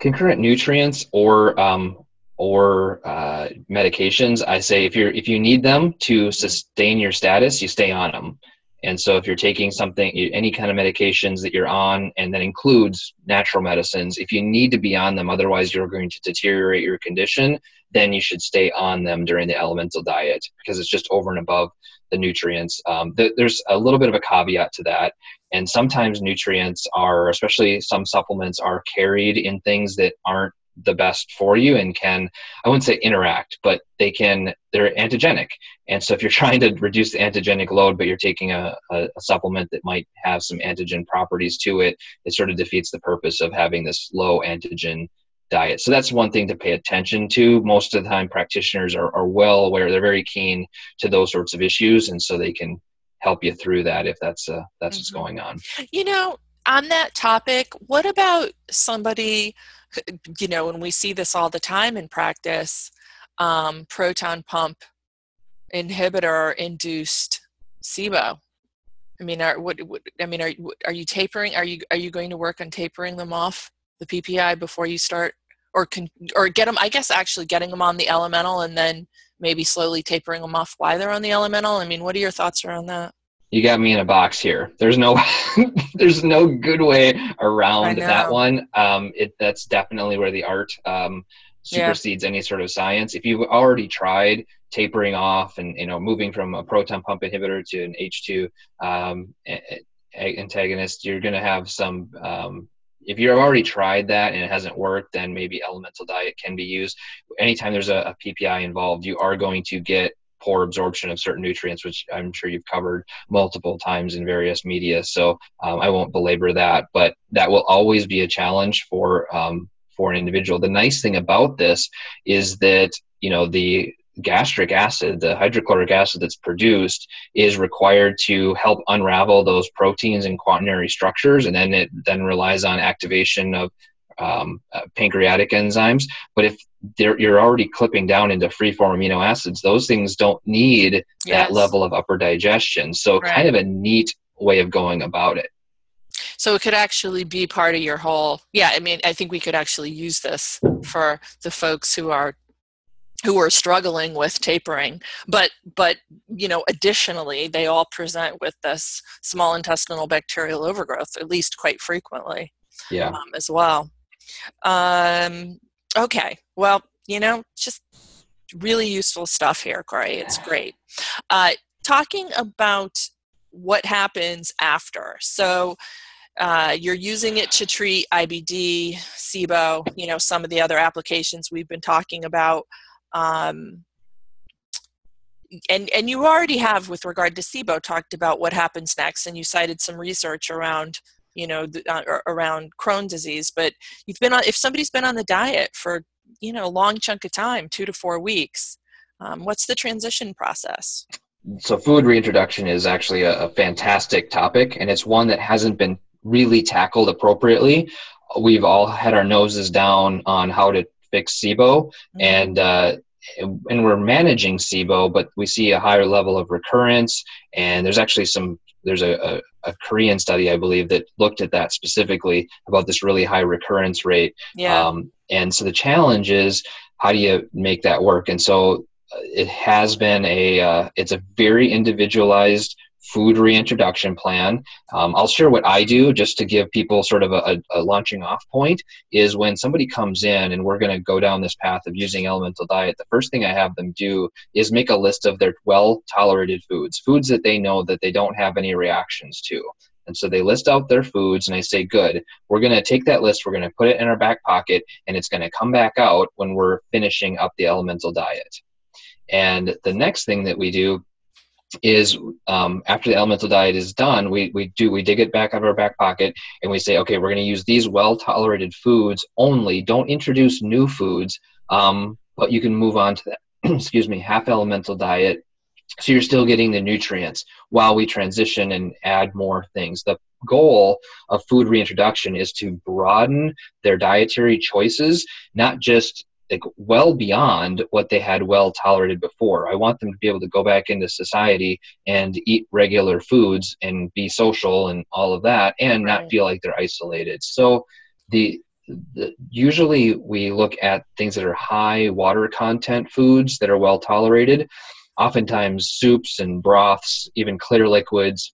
[0.00, 1.98] Concurrent nutrients or um,
[2.36, 7.62] or uh, medications, I say if you're if you need them to sustain your status,
[7.62, 8.38] you stay on them.
[8.84, 12.42] And so if you're taking something, any kind of medications that you're on, and that
[12.42, 16.84] includes natural medicines, if you need to be on them, otherwise you're going to deteriorate
[16.84, 17.58] your condition,
[17.92, 21.38] then you should stay on them during the elemental diet because it's just over and
[21.40, 21.70] above
[22.10, 22.80] the nutrients.
[22.86, 25.14] Um, th- there's a little bit of a caveat to that.
[25.52, 30.52] And sometimes nutrients are, especially some supplements, are carried in things that aren't
[30.84, 32.28] the best for you and can
[32.64, 35.48] i wouldn't say interact but they can they're antigenic.
[35.88, 39.04] And so if you're trying to reduce the antigenic load but you're taking a, a,
[39.16, 43.00] a, supplement that might have some antigen properties to it it sort of defeats the
[43.00, 45.08] purpose of having this low antigen
[45.48, 45.80] diet.
[45.80, 47.62] So that's one thing to pay attention to.
[47.62, 50.66] Most of the time practitioners are, are well aware they're very keen
[50.98, 52.80] to those sorts of issues and so they can
[53.20, 55.00] help you through that if that's uh, that's mm-hmm.
[55.00, 55.58] what's going on.
[55.92, 59.54] You know on that topic what about somebody
[60.38, 62.90] you know, and we see this all the time in practice,
[63.38, 64.78] um, proton pump
[65.74, 67.40] inhibitor induced
[67.82, 68.38] SIBO.
[69.20, 70.52] I mean, are what, what I mean, are
[70.86, 71.54] are you tapering?
[71.56, 74.98] Are you are you going to work on tapering them off the PPI before you
[74.98, 75.34] start,
[75.74, 76.76] or can or get them?
[76.78, 79.06] I guess actually getting them on the elemental and then
[79.40, 81.76] maybe slowly tapering them off while they're on the elemental.
[81.76, 83.14] I mean, what are your thoughts around that?
[83.50, 84.72] You got me in a box here.
[84.78, 85.18] There's no,
[85.94, 88.68] there's no good way around that one.
[88.74, 91.24] Um, it that's definitely where the art um,
[91.62, 92.28] supersedes yeah.
[92.28, 93.14] any sort of science.
[93.14, 97.64] If you've already tried tapering off and you know moving from a proton pump inhibitor
[97.68, 98.48] to an H2
[98.80, 99.34] um,
[100.16, 102.10] antagonist, you're going to have some.
[102.20, 102.68] Um,
[103.02, 106.64] if you've already tried that and it hasn't worked, then maybe elemental diet can be
[106.64, 106.98] used.
[107.38, 110.12] Anytime there's a, a PPI involved, you are going to get
[110.46, 115.02] poor absorption of certain nutrients, which I'm sure you've covered multiple times in various media.
[115.02, 119.68] So um, I won't belabor that, but that will always be a challenge for um,
[119.96, 120.58] for an individual.
[120.60, 121.90] The nice thing about this
[122.24, 123.92] is that you know the
[124.22, 130.38] gastric acid, the hydrochloric acid that's produced, is required to help unravel those proteins and
[130.38, 133.70] quaternary structures, and then it then relies on activation of
[134.18, 136.04] um, uh, pancreatic enzymes.
[136.34, 136.56] But if
[136.98, 141.48] you're already clipping down into free form amino acids, those things don't need yes.
[141.48, 142.94] that level of upper digestion.
[142.94, 143.34] So, right.
[143.34, 145.50] kind of a neat way of going about it.
[146.38, 148.40] So it could actually be part of your whole.
[148.52, 152.36] Yeah, I mean, I think we could actually use this for the folks who are
[153.24, 155.96] who are struggling with tapering but but
[156.28, 161.80] you know additionally they all present with this small intestinal bacterial overgrowth at least quite
[161.80, 162.52] frequently
[162.90, 163.90] yeah um, as well
[164.64, 165.58] um,
[165.96, 167.82] okay well you know just
[168.54, 170.16] really useful stuff here corey.
[170.16, 170.74] It's great.
[171.30, 171.52] Uh,
[171.84, 172.98] talking about
[173.50, 175.16] what happens after.
[175.20, 175.76] So
[176.38, 181.50] uh, you're using it to treat IBD, SIBO, you know, some of the other applications
[181.50, 182.66] we've been talking about.
[183.12, 183.84] Um,
[185.70, 189.38] and and you already have with regard to SIBO talked about what happens next, and
[189.38, 191.00] you cited some research around
[191.36, 193.52] you know the, uh, around Crohn disease.
[193.54, 193.72] But
[194.06, 196.02] you've been on if somebody's been on the diet for
[196.40, 198.78] you know a long chunk of time, two to four weeks.
[199.20, 201.06] Um, what's the transition process?
[201.60, 205.98] So food reintroduction is actually a, a fantastic topic, and it's one that hasn't been
[206.24, 207.90] really tackled appropriately.
[208.40, 212.20] We've all had our noses down on how to fix SIBO, mm-hmm.
[212.20, 212.96] and uh,
[213.38, 217.24] and we're managing SIBO, but we see a higher level of recurrence.
[217.54, 221.50] And there's actually some there's a, a, a, Korean study I believe that looked at
[221.50, 224.34] that specifically about this really high recurrence rate.
[224.54, 224.86] Yeah.
[224.86, 226.62] Um, and so the challenge is
[226.98, 228.28] how do you make that work?
[228.28, 232.76] And so uh, it has been a uh, it's a very individualized
[233.12, 234.62] food reintroduction plan.
[234.92, 238.22] Um, I'll share what I do just to give people sort of a, a launching
[238.22, 238.82] off point
[239.12, 242.26] is when somebody comes in and we're going to go down this path of using
[242.26, 245.54] elemental diet, the first thing I have them do is make a list of their
[245.64, 249.62] well tolerated foods, foods that they know that they don't have any reactions to.
[250.06, 253.04] And so they list out their foods, and I say, Good, we're going to take
[253.06, 255.50] that list, we're going to put it in our back pocket, and it's going to
[255.50, 258.54] come back out when we're finishing up the elemental diet.
[259.28, 261.04] And the next thing that we do
[261.82, 265.54] is um, after the elemental diet is done, we, we do we dig it back
[265.54, 268.16] out of our back pocket and we say, okay, we're going to use these well
[268.16, 269.82] tolerated foods only.
[269.82, 271.38] Don't introduce new foods,
[271.70, 273.38] um, but you can move on to that.
[273.74, 275.44] excuse me, half elemental diet.
[276.00, 280.02] So you're still getting the nutrients while we transition and add more things.
[280.02, 280.98] The goal
[281.28, 288.08] of food reintroduction is to broaden their dietary choices, not just like well beyond what
[288.08, 289.70] they had well tolerated before.
[289.70, 293.76] I want them to be able to go back into society and eat regular foods
[293.82, 296.22] and be social and all of that and right.
[296.22, 297.42] not feel like they're isolated.
[297.42, 297.84] So
[298.30, 298.60] the,
[299.14, 303.98] the usually we look at things that are high water content foods that are well
[303.98, 304.68] tolerated.
[305.18, 308.52] Oftentimes soups and broths, even clear liquids,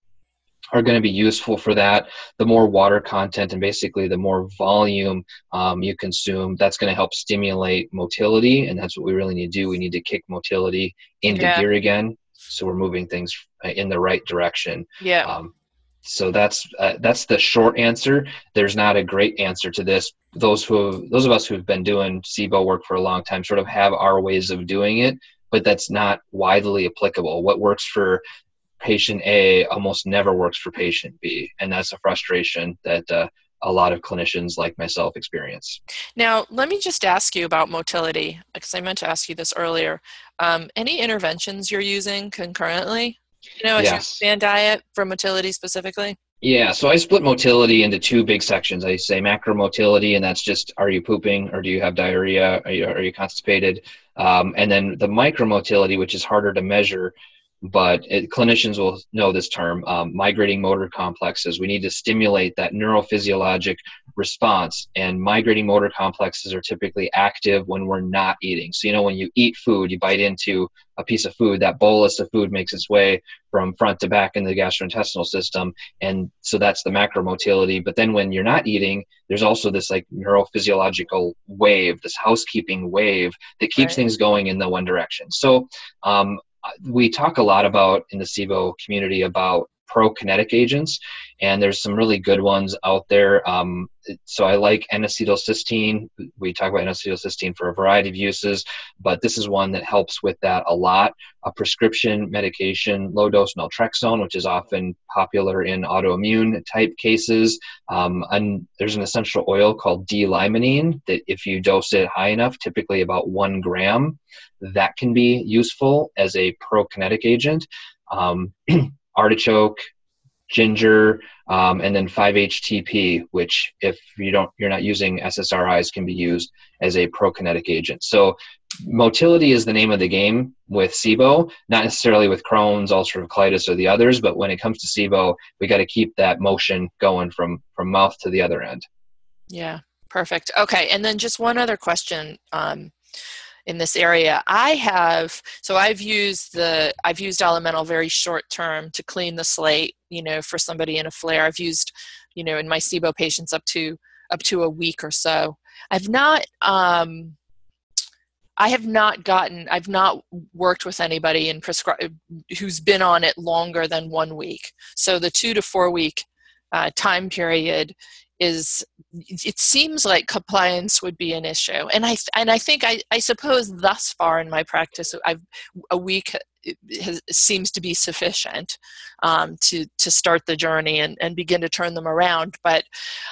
[0.73, 2.09] are going to be useful for that.
[2.39, 6.95] The more water content and basically the more volume um, you consume, that's going to
[6.95, 9.69] help stimulate motility, and that's what we really need to do.
[9.69, 11.61] We need to kick motility into yeah.
[11.61, 14.87] gear again, so we're moving things in the right direction.
[15.01, 15.25] Yeah.
[15.25, 15.55] Um,
[16.03, 18.27] so that's uh, that's the short answer.
[18.55, 20.13] There's not a great answer to this.
[20.35, 23.61] Those who those of us who've been doing SIBO work for a long time sort
[23.61, 25.17] of have our ways of doing it,
[25.53, 27.45] but that's not widely applicable.
[27.45, 28.21] What works for
[28.83, 33.29] patient A almost never works for patient B, and that's a frustration that uh,
[33.63, 35.81] a lot of clinicians like myself experience.
[36.17, 39.55] Now, let me just ask you about motility, because I meant to ask you this
[39.57, 40.01] earlier.
[40.39, 43.19] Um, any interventions you're using concurrently?
[43.59, 44.19] You know, as yes.
[44.21, 46.17] your diet for motility specifically?
[46.41, 48.85] Yeah, so I split motility into two big sections.
[48.85, 52.61] I say macro motility, and that's just are you pooping or do you have diarrhea?
[52.65, 53.83] Are you, are you constipated?
[54.17, 57.15] Um, and then the micro motility, which is harder to measure,
[57.63, 61.61] but it, clinicians will know this term um, migrating motor complexes.
[61.61, 63.77] We need to stimulate that neurophysiologic
[64.17, 68.73] response, and migrating motor complexes are typically active when we're not eating.
[68.73, 71.79] So, you know, when you eat food, you bite into a piece of food, that
[71.79, 75.73] bolus of food makes its way from front to back in the gastrointestinal system.
[76.01, 77.83] And so that's the macromotility.
[77.83, 83.33] But then when you're not eating, there's also this like neurophysiological wave, this housekeeping wave
[83.61, 83.97] that keeps right.
[83.97, 85.31] things going in the one direction.
[85.31, 85.69] So
[86.03, 86.39] um,
[86.85, 90.99] we talk a lot about in the SIBO community about prokinetic agents,
[91.41, 93.49] and there's some really good ones out there.
[93.49, 93.89] Um,
[94.25, 96.09] so I like N-acetylcysteine.
[96.39, 98.65] We talk about N-acetylcysteine for a variety of uses,
[99.01, 101.15] but this is one that helps with that a lot.
[101.45, 107.59] A prescription medication, low dose naltrexone, which is often popular in autoimmune type cases.
[107.89, 112.57] Um, and there's an essential oil called D-limonene that if you dose it high enough,
[112.59, 114.19] typically about one gram,
[114.61, 117.67] that can be useful as a prokinetic agent.
[118.11, 118.53] Um,
[119.17, 119.79] artichoke,
[120.51, 126.15] ginger, um, and then 5-HTP, which if you don't, you're not using SSRIs, can be
[126.15, 126.51] used
[126.81, 128.05] as a prokinetic agent.
[128.05, 128.37] So
[128.85, 133.69] motility is the name of the game with SIBO, not necessarily with Crohn's, ulcerative colitis,
[133.69, 136.89] or the others, but when it comes to SIBO, we got to keep that motion
[137.01, 138.87] going from from mouth to the other end.
[139.49, 140.51] Yeah, perfect.
[140.59, 142.39] Okay, and then just one other question.
[142.53, 142.93] Um,
[143.67, 144.43] in this area.
[144.47, 149.45] I have so I've used the I've used elemental very short term to clean the
[149.45, 151.45] slate, you know, for somebody in a flare.
[151.45, 151.93] I've used,
[152.35, 153.97] you know, in my SIBO patients up to
[154.31, 155.57] up to a week or so.
[155.91, 157.37] I've not um
[158.59, 162.17] I have not gotten I've not worked with anybody in prescribe
[162.59, 164.73] who's been on it longer than one week.
[164.97, 166.25] So the 2 to 4 week
[166.73, 167.95] uh, time period
[168.41, 173.01] is it seems like compliance would be an issue and i and i think i,
[173.11, 175.41] I suppose thus far in my practice i've
[175.91, 176.35] a week
[177.01, 178.79] has, seems to be sufficient
[179.23, 182.85] um, to to start the journey and, and begin to turn them around but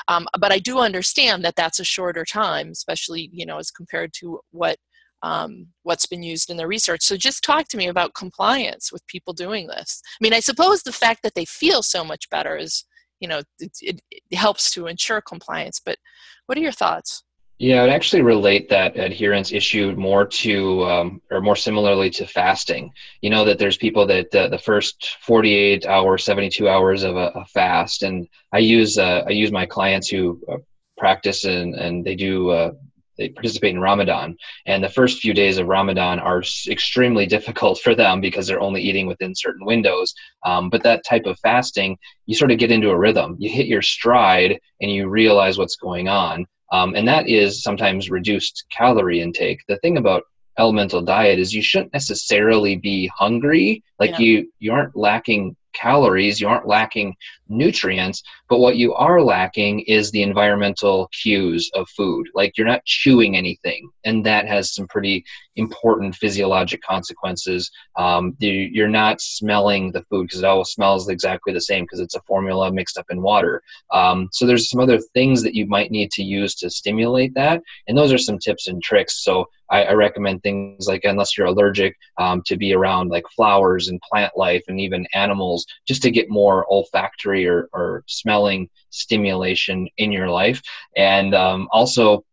[0.09, 4.13] um, but i do understand that that's a shorter time especially you know as compared
[4.15, 4.77] to what
[5.23, 7.03] um, what's been used in the research.
[7.03, 10.01] So just talk to me about compliance with people doing this.
[10.05, 12.85] I mean, I suppose the fact that they feel so much better is
[13.21, 15.99] you know it, it, it helps to ensure compliance but
[16.47, 17.23] what are your thoughts
[17.63, 22.27] yeah, I would actually relate that adherence issue more to, um, or more similarly to
[22.27, 22.91] fasting.
[23.21, 27.33] You know that there's people that uh, the first 48 hours, 72 hours of a,
[27.35, 30.57] a fast, and I use uh, I use my clients who uh,
[30.97, 32.73] practice and and they do uh,
[33.21, 37.95] they participate in Ramadan, and the first few days of Ramadan are extremely difficult for
[37.95, 40.15] them because they're only eating within certain windows.
[40.45, 43.37] Um, but that type of fasting, you sort of get into a rhythm.
[43.39, 48.11] You hit your stride, and you realize what's going on, um, and that is sometimes
[48.11, 49.61] reduced calorie intake.
[49.69, 50.25] The thing about
[50.59, 54.19] elemental diet is you shouldn't necessarily be hungry like yeah.
[54.19, 57.15] you you aren't lacking calories, you aren't lacking
[57.49, 62.27] nutrients, but what you are lacking is the environmental cues of food.
[62.35, 65.25] Like you're not chewing anything, and that has some pretty
[65.55, 67.71] important physiologic consequences.
[67.97, 72.17] Um, you're not smelling the food because it all smells exactly the same because it's
[72.17, 73.63] a formula mixed up in water.
[73.93, 77.63] Um, so there's some other things that you might need to use to stimulate that,
[77.87, 79.23] and those are some tips and tricks.
[79.23, 84.01] So I, recommend things like unless you're allergic um, to be around like flowers and
[84.01, 88.03] plant life and even animals just to get more olfactory or, or
[88.41, 90.61] smelling stimulation in your life
[90.97, 92.25] and um, also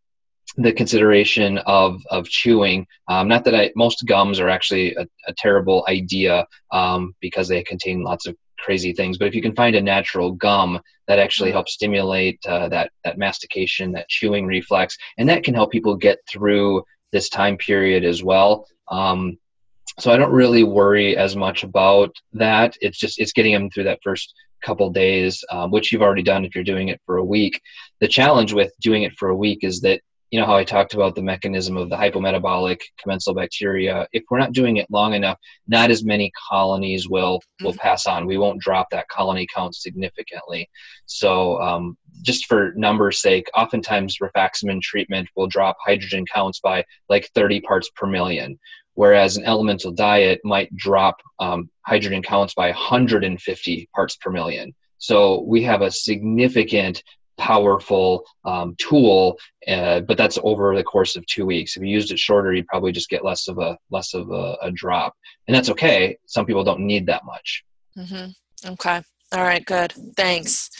[0.56, 2.86] the consideration of of chewing.
[3.06, 7.62] Um, not that I most gums are actually a, a terrible idea um, because they
[7.62, 9.18] contain lots of crazy things.
[9.18, 13.18] But if you can find a natural gum that actually helps stimulate uh, that that
[13.18, 16.82] mastication, that chewing reflex, and that can help people get through
[17.12, 18.66] this time period as well.
[18.90, 19.38] Um,
[19.98, 22.76] so I don't really worry as much about that.
[22.80, 26.44] It's just it's getting them through that first couple days, um, which you've already done
[26.44, 27.60] if you're doing it for a week.
[28.00, 30.92] The challenge with doing it for a week is that you know how I talked
[30.92, 34.06] about the mechanism of the hypometabolic commensal bacteria.
[34.12, 37.80] If we're not doing it long enough, not as many colonies will will mm-hmm.
[37.80, 38.26] pass on.
[38.26, 40.68] We won't drop that colony count significantly.
[41.06, 47.30] So um, just for numbers sake, oftentimes rifaximin treatment will drop hydrogen counts by like
[47.34, 48.58] 30 parts per million,
[48.98, 54.74] whereas an elemental diet might drop um, hydrogen counts by 150 parts per million.
[54.98, 57.04] So we have a significant
[57.36, 59.38] powerful um, tool,
[59.68, 61.76] uh, but that's over the course of two weeks.
[61.76, 64.56] If you used it shorter, you'd probably just get less of a less of a,
[64.62, 65.14] a drop,
[65.46, 66.18] and that's okay.
[66.26, 67.62] Some people don't need that much.
[67.96, 68.72] Mm-hmm.
[68.72, 69.00] Okay.
[69.30, 69.64] All right.
[69.64, 69.92] Good.
[70.16, 70.70] Thanks.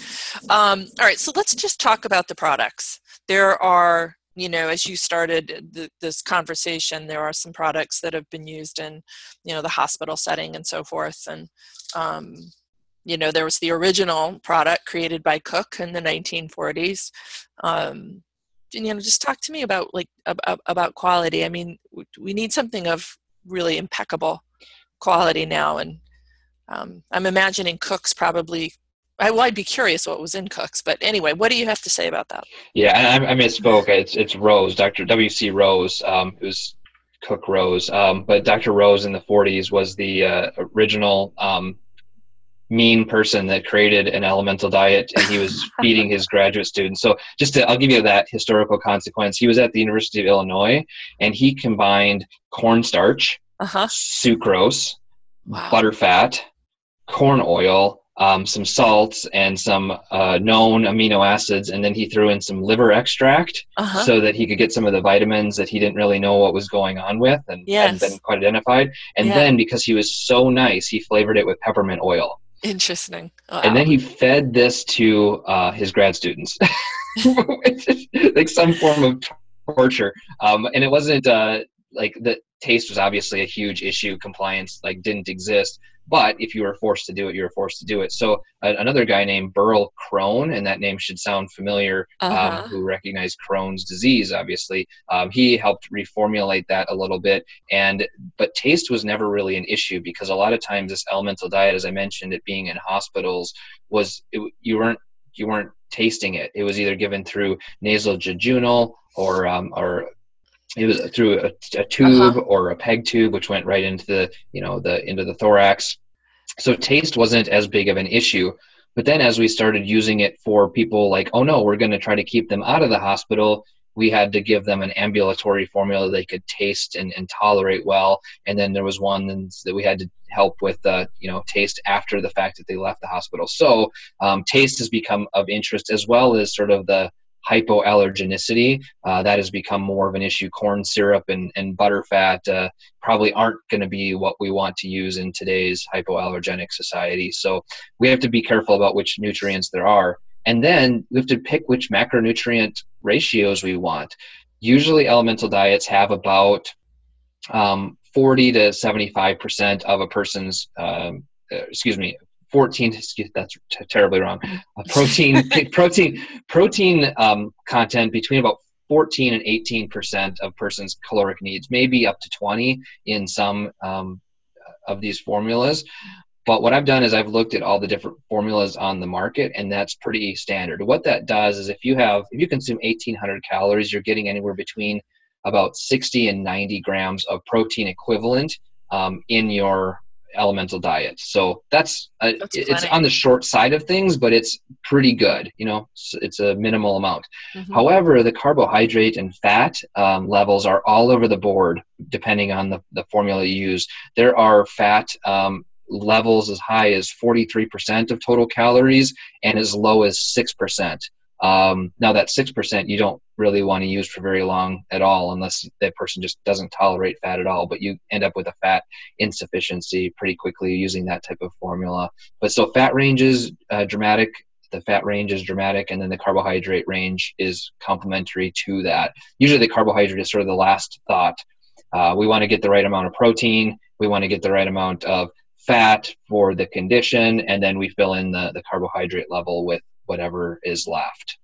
[0.51, 1.21] Um, all right.
[1.21, 2.99] So let's just talk about the products.
[3.29, 8.29] There are you know as you started this conversation there are some products that have
[8.31, 9.03] been used in
[9.43, 11.49] you know the hospital setting and so forth and
[11.97, 12.37] um,
[13.05, 17.11] you know there was the original product created by cook in the 1940s
[17.65, 18.23] um,
[18.73, 21.45] you know just talk to me about like about, about quality.
[21.45, 21.79] I mean
[22.19, 24.45] we need something of really impeccable
[25.01, 25.99] quality now and
[26.69, 28.73] um, i'm imagining cooks probably
[29.19, 31.83] I, well, I'd be curious what was in Cooks, but anyway, what do you have
[31.83, 32.45] to say about that?
[32.75, 33.89] Yeah, I, I misspoke.
[33.89, 35.05] It's it's Rose, Dr.
[35.05, 35.29] W.
[35.29, 35.51] C.
[35.51, 36.77] Rose, um, who's
[37.23, 38.73] Cook Rose, um, but Dr.
[38.73, 41.77] Rose in the 40s was the uh, original um,
[42.71, 47.01] mean person that created an elemental diet, and he was feeding his graduate students.
[47.01, 49.37] So, just to, I'll give you that historical consequence.
[49.39, 50.85] He was at the University of Illinois,
[51.21, 53.87] and he combined cornstarch, uh-huh.
[53.87, 54.95] sucrose,
[55.47, 55.71] wow.
[55.71, 56.41] butterfat,
[57.09, 62.31] corn oil, um, some salts and some uh, known amino acids, and then he threw
[62.31, 64.05] in some liver extract uh-huh.
[64.05, 66.53] so that he could get some of the vitamins that he didn't really know what
[66.53, 67.93] was going on with and yes.
[67.93, 68.91] hadn't been quite identified.
[69.17, 69.35] And yeah.
[69.35, 72.41] then because he was so nice, he flavored it with peppermint oil.
[72.65, 73.31] Interesting.
[73.51, 73.61] Wow.
[73.63, 76.59] And then he fed this to uh, his grad students,
[78.35, 79.23] like some form of
[79.77, 80.13] torture.
[80.41, 81.61] Um, and it wasn't uh,
[81.93, 84.19] like the taste was obviously a huge issue.
[84.19, 85.79] Compliance like didn't exist
[86.09, 88.13] but if you were forced to do it, you were forced to do it.
[88.13, 92.63] So uh, another guy named Burrill Crohn, and that name should sound familiar, um, uh-huh.
[92.63, 97.45] um, who recognized Crohn's disease, obviously, um, he helped reformulate that a little bit.
[97.71, 98.07] And
[98.37, 101.75] but taste was never really an issue because a lot of times this elemental diet,
[101.75, 103.53] as I mentioned, it being in hospitals,
[103.91, 104.99] was it, you weren't
[105.35, 106.51] you weren't tasting it.
[106.55, 110.11] It was either given through nasal jejunal or um, or
[110.81, 112.41] it was through a, a tube uh-huh.
[112.41, 115.99] or a peg tube which went right into the you know the into the thorax.
[116.59, 118.53] So taste wasn't as big of an issue
[118.97, 121.99] but then as we started using it for people like oh no we're going to
[121.99, 123.65] try to keep them out of the hospital
[123.99, 128.21] we had to give them an ambulatory formula they could taste and, and tolerate well.
[128.47, 129.27] And then there was one
[129.65, 132.77] that we had to help with uh, you know taste after the fact that they
[132.77, 133.49] left the hospital.
[133.49, 137.11] So um, taste has become of interest as well as sort of the
[137.49, 138.83] hypoallergenicity.
[139.05, 140.49] Uh, that has become more of an issue.
[140.51, 142.69] Corn syrup and, and butterfat uh,
[143.03, 147.31] probably aren't going to be what we want to use in today's hypoallergenic society.
[147.31, 147.65] So
[147.99, 150.19] we have to be careful about which nutrients there are.
[150.47, 154.15] And then we have to pick which macronutrient ratios we want.
[154.61, 156.73] Usually, elemental diets have about
[157.51, 162.17] um, 40 to 75% of a person's um, uh, excuse me
[162.51, 163.57] 14 excuse, that's
[163.91, 164.41] terribly wrong.
[164.45, 171.43] Uh, protein protein protein um, content between about 14 and 18 percent of person's caloric
[171.43, 174.21] needs maybe up to 20 in some um,
[174.87, 175.85] of these formulas.
[176.47, 179.53] But what i've done is i've looked at all the different formulas on the market
[179.55, 180.81] and that's pretty standard.
[180.83, 184.55] What that does is if you have if you consume 1800 calories you're getting anywhere
[184.55, 185.01] between
[185.45, 188.59] about 60 and 90 grams of protein equivalent
[188.91, 190.01] um, in your
[190.35, 191.19] elemental diet.
[191.19, 195.53] So that's, uh, that's it's on the short side of things, but it's pretty good.
[195.57, 197.27] You know, it's, it's a minimal amount.
[197.55, 197.73] Mm-hmm.
[197.73, 202.83] However, the carbohydrate and fat um, levels are all over the board depending on the,
[202.93, 203.87] the formula you use.
[204.17, 210.03] There are fat um, levels as high as 43% of total calories and as low
[210.03, 211.01] as 6%.
[211.41, 215.03] Um, now that six percent you don't really want to use for very long at
[215.03, 217.67] all, unless that person just doesn't tolerate fat at all.
[217.67, 218.83] But you end up with a fat
[219.19, 222.11] insufficiency pretty quickly using that type of formula.
[222.41, 224.31] But so fat range is uh, dramatic.
[224.71, 229.13] The fat range is dramatic, and then the carbohydrate range is complementary to that.
[229.39, 231.39] Usually, the carbohydrate is sort of the last thought.
[231.93, 233.79] Uh, we want to get the right amount of protein.
[233.99, 237.89] We want to get the right amount of fat for the condition, and then we
[237.91, 241.39] fill in the, the carbohydrate level with whatever is left.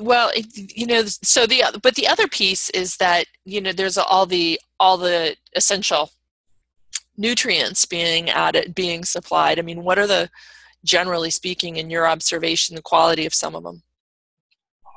[0.00, 4.24] Well you know so the but the other piece is that you know there's all
[4.24, 6.10] the all the essential
[7.18, 9.58] nutrients being added being supplied.
[9.58, 10.30] I mean what are the
[10.84, 13.82] generally speaking in your observation the quality of some of them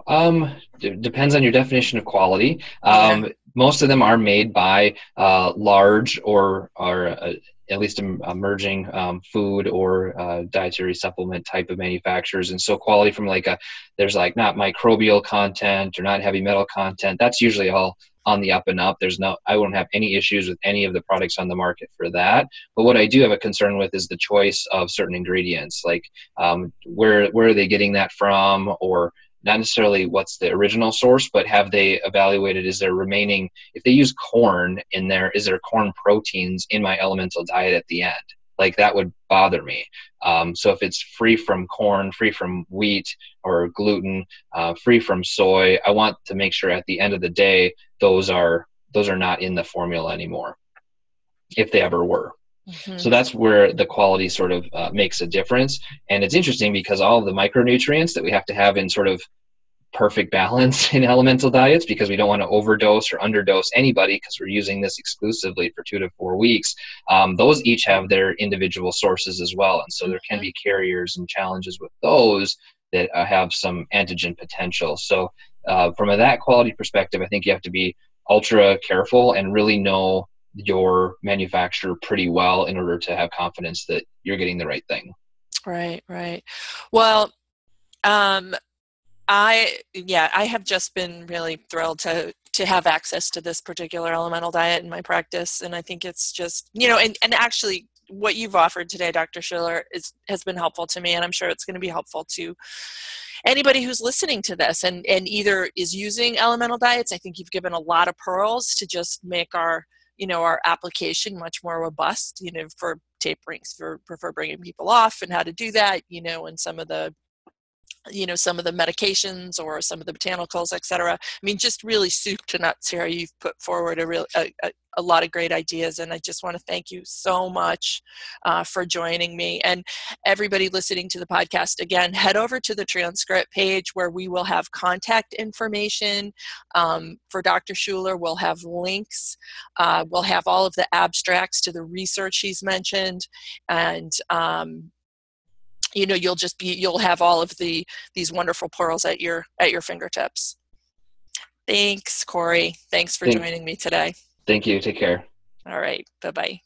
[0.07, 2.61] um d- depends on your definition of quality.
[2.81, 3.33] Um okay.
[3.55, 7.33] most of them are made by uh, large or are uh,
[7.69, 12.51] at least emerging um, food or uh, dietary supplement type of manufacturers.
[12.51, 13.57] And so quality from like a
[13.97, 18.51] there's like not microbial content or not heavy metal content that's usually all on the
[18.51, 18.97] up and up.
[18.99, 21.89] There's no i won't have any issues with any of the products on the market
[21.95, 22.47] for that.
[22.75, 26.03] But what i do have a concern with is the choice of certain ingredients like
[26.37, 29.13] um, where where are they getting that from or
[29.43, 33.91] not necessarily what's the original source, but have they evaluated is there remaining, if they
[33.91, 38.13] use corn in there, is there corn proteins in my elemental diet at the end?
[38.59, 39.85] like that would bother me.
[40.21, 45.23] Um, so if it's free from corn, free from wheat or gluten, uh, free from
[45.23, 49.09] soy, I want to make sure at the end of the day those are those
[49.09, 50.55] are not in the formula anymore,
[51.57, 52.31] if they ever were.
[52.67, 52.97] Mm-hmm.
[52.97, 55.79] So that's where the quality sort of uh, makes a difference.
[56.09, 59.21] And it's interesting because all the micronutrients that we have to have in sort of
[59.93, 64.37] perfect balance in elemental diets because we don't want to overdose or underdose anybody because
[64.39, 66.73] we're using this exclusively for two to four weeks.
[67.09, 69.81] Um, those each have their individual sources as well.
[69.81, 70.43] And so there can mm-hmm.
[70.43, 72.57] be carriers and challenges with those
[72.91, 74.97] that uh, have some antigen potential.
[74.97, 75.31] So,
[75.67, 77.95] uh, from a that quality perspective, I think you have to be
[78.29, 84.03] ultra careful and really know your manufacturer pretty well in order to have confidence that
[84.23, 85.13] you're getting the right thing.
[85.65, 86.43] Right, right.
[86.91, 87.31] Well,
[88.03, 88.55] um,
[89.27, 94.13] I yeah, I have just been really thrilled to to have access to this particular
[94.13, 97.87] elemental diet in my practice, and I think it's just you know, and and actually
[98.09, 99.41] what you've offered today, Dr.
[99.41, 102.25] Schuler, is has been helpful to me, and I'm sure it's going to be helpful
[102.33, 102.55] to
[103.45, 107.11] anybody who's listening to this and and either is using elemental diets.
[107.11, 109.85] I think you've given a lot of pearls to just make our
[110.17, 114.89] you know our application much more robust you know for taperings for, for bringing people
[114.89, 117.13] off and how to do that you know and some of the
[118.11, 121.83] you know some of the medications or some of the botanicals etc i mean just
[121.83, 123.05] really soup to nuts here.
[123.05, 126.43] You've put forward a real a, a, a lot of great ideas and i just
[126.43, 128.01] want to thank you so much
[128.45, 129.59] uh, for joining me.
[129.61, 129.83] And
[130.25, 134.43] everybody listening to the podcast again head over to the transcript page where we will
[134.43, 136.33] have contact information
[136.75, 139.37] um, for dr schuler we'll have links
[139.77, 143.27] uh, we'll have all of the abstracts to the research he's mentioned.
[143.69, 144.91] And um,
[145.95, 147.85] you know you'll just be you'll have all of the
[148.15, 150.57] these wonderful pearls at your at your fingertips.
[151.67, 152.75] Thanks corey.
[152.91, 154.13] Thanks for thank, joining me today.
[154.45, 154.79] Thank you.
[154.81, 155.25] Take care.
[155.65, 156.05] All right.
[156.21, 156.59] Bye bye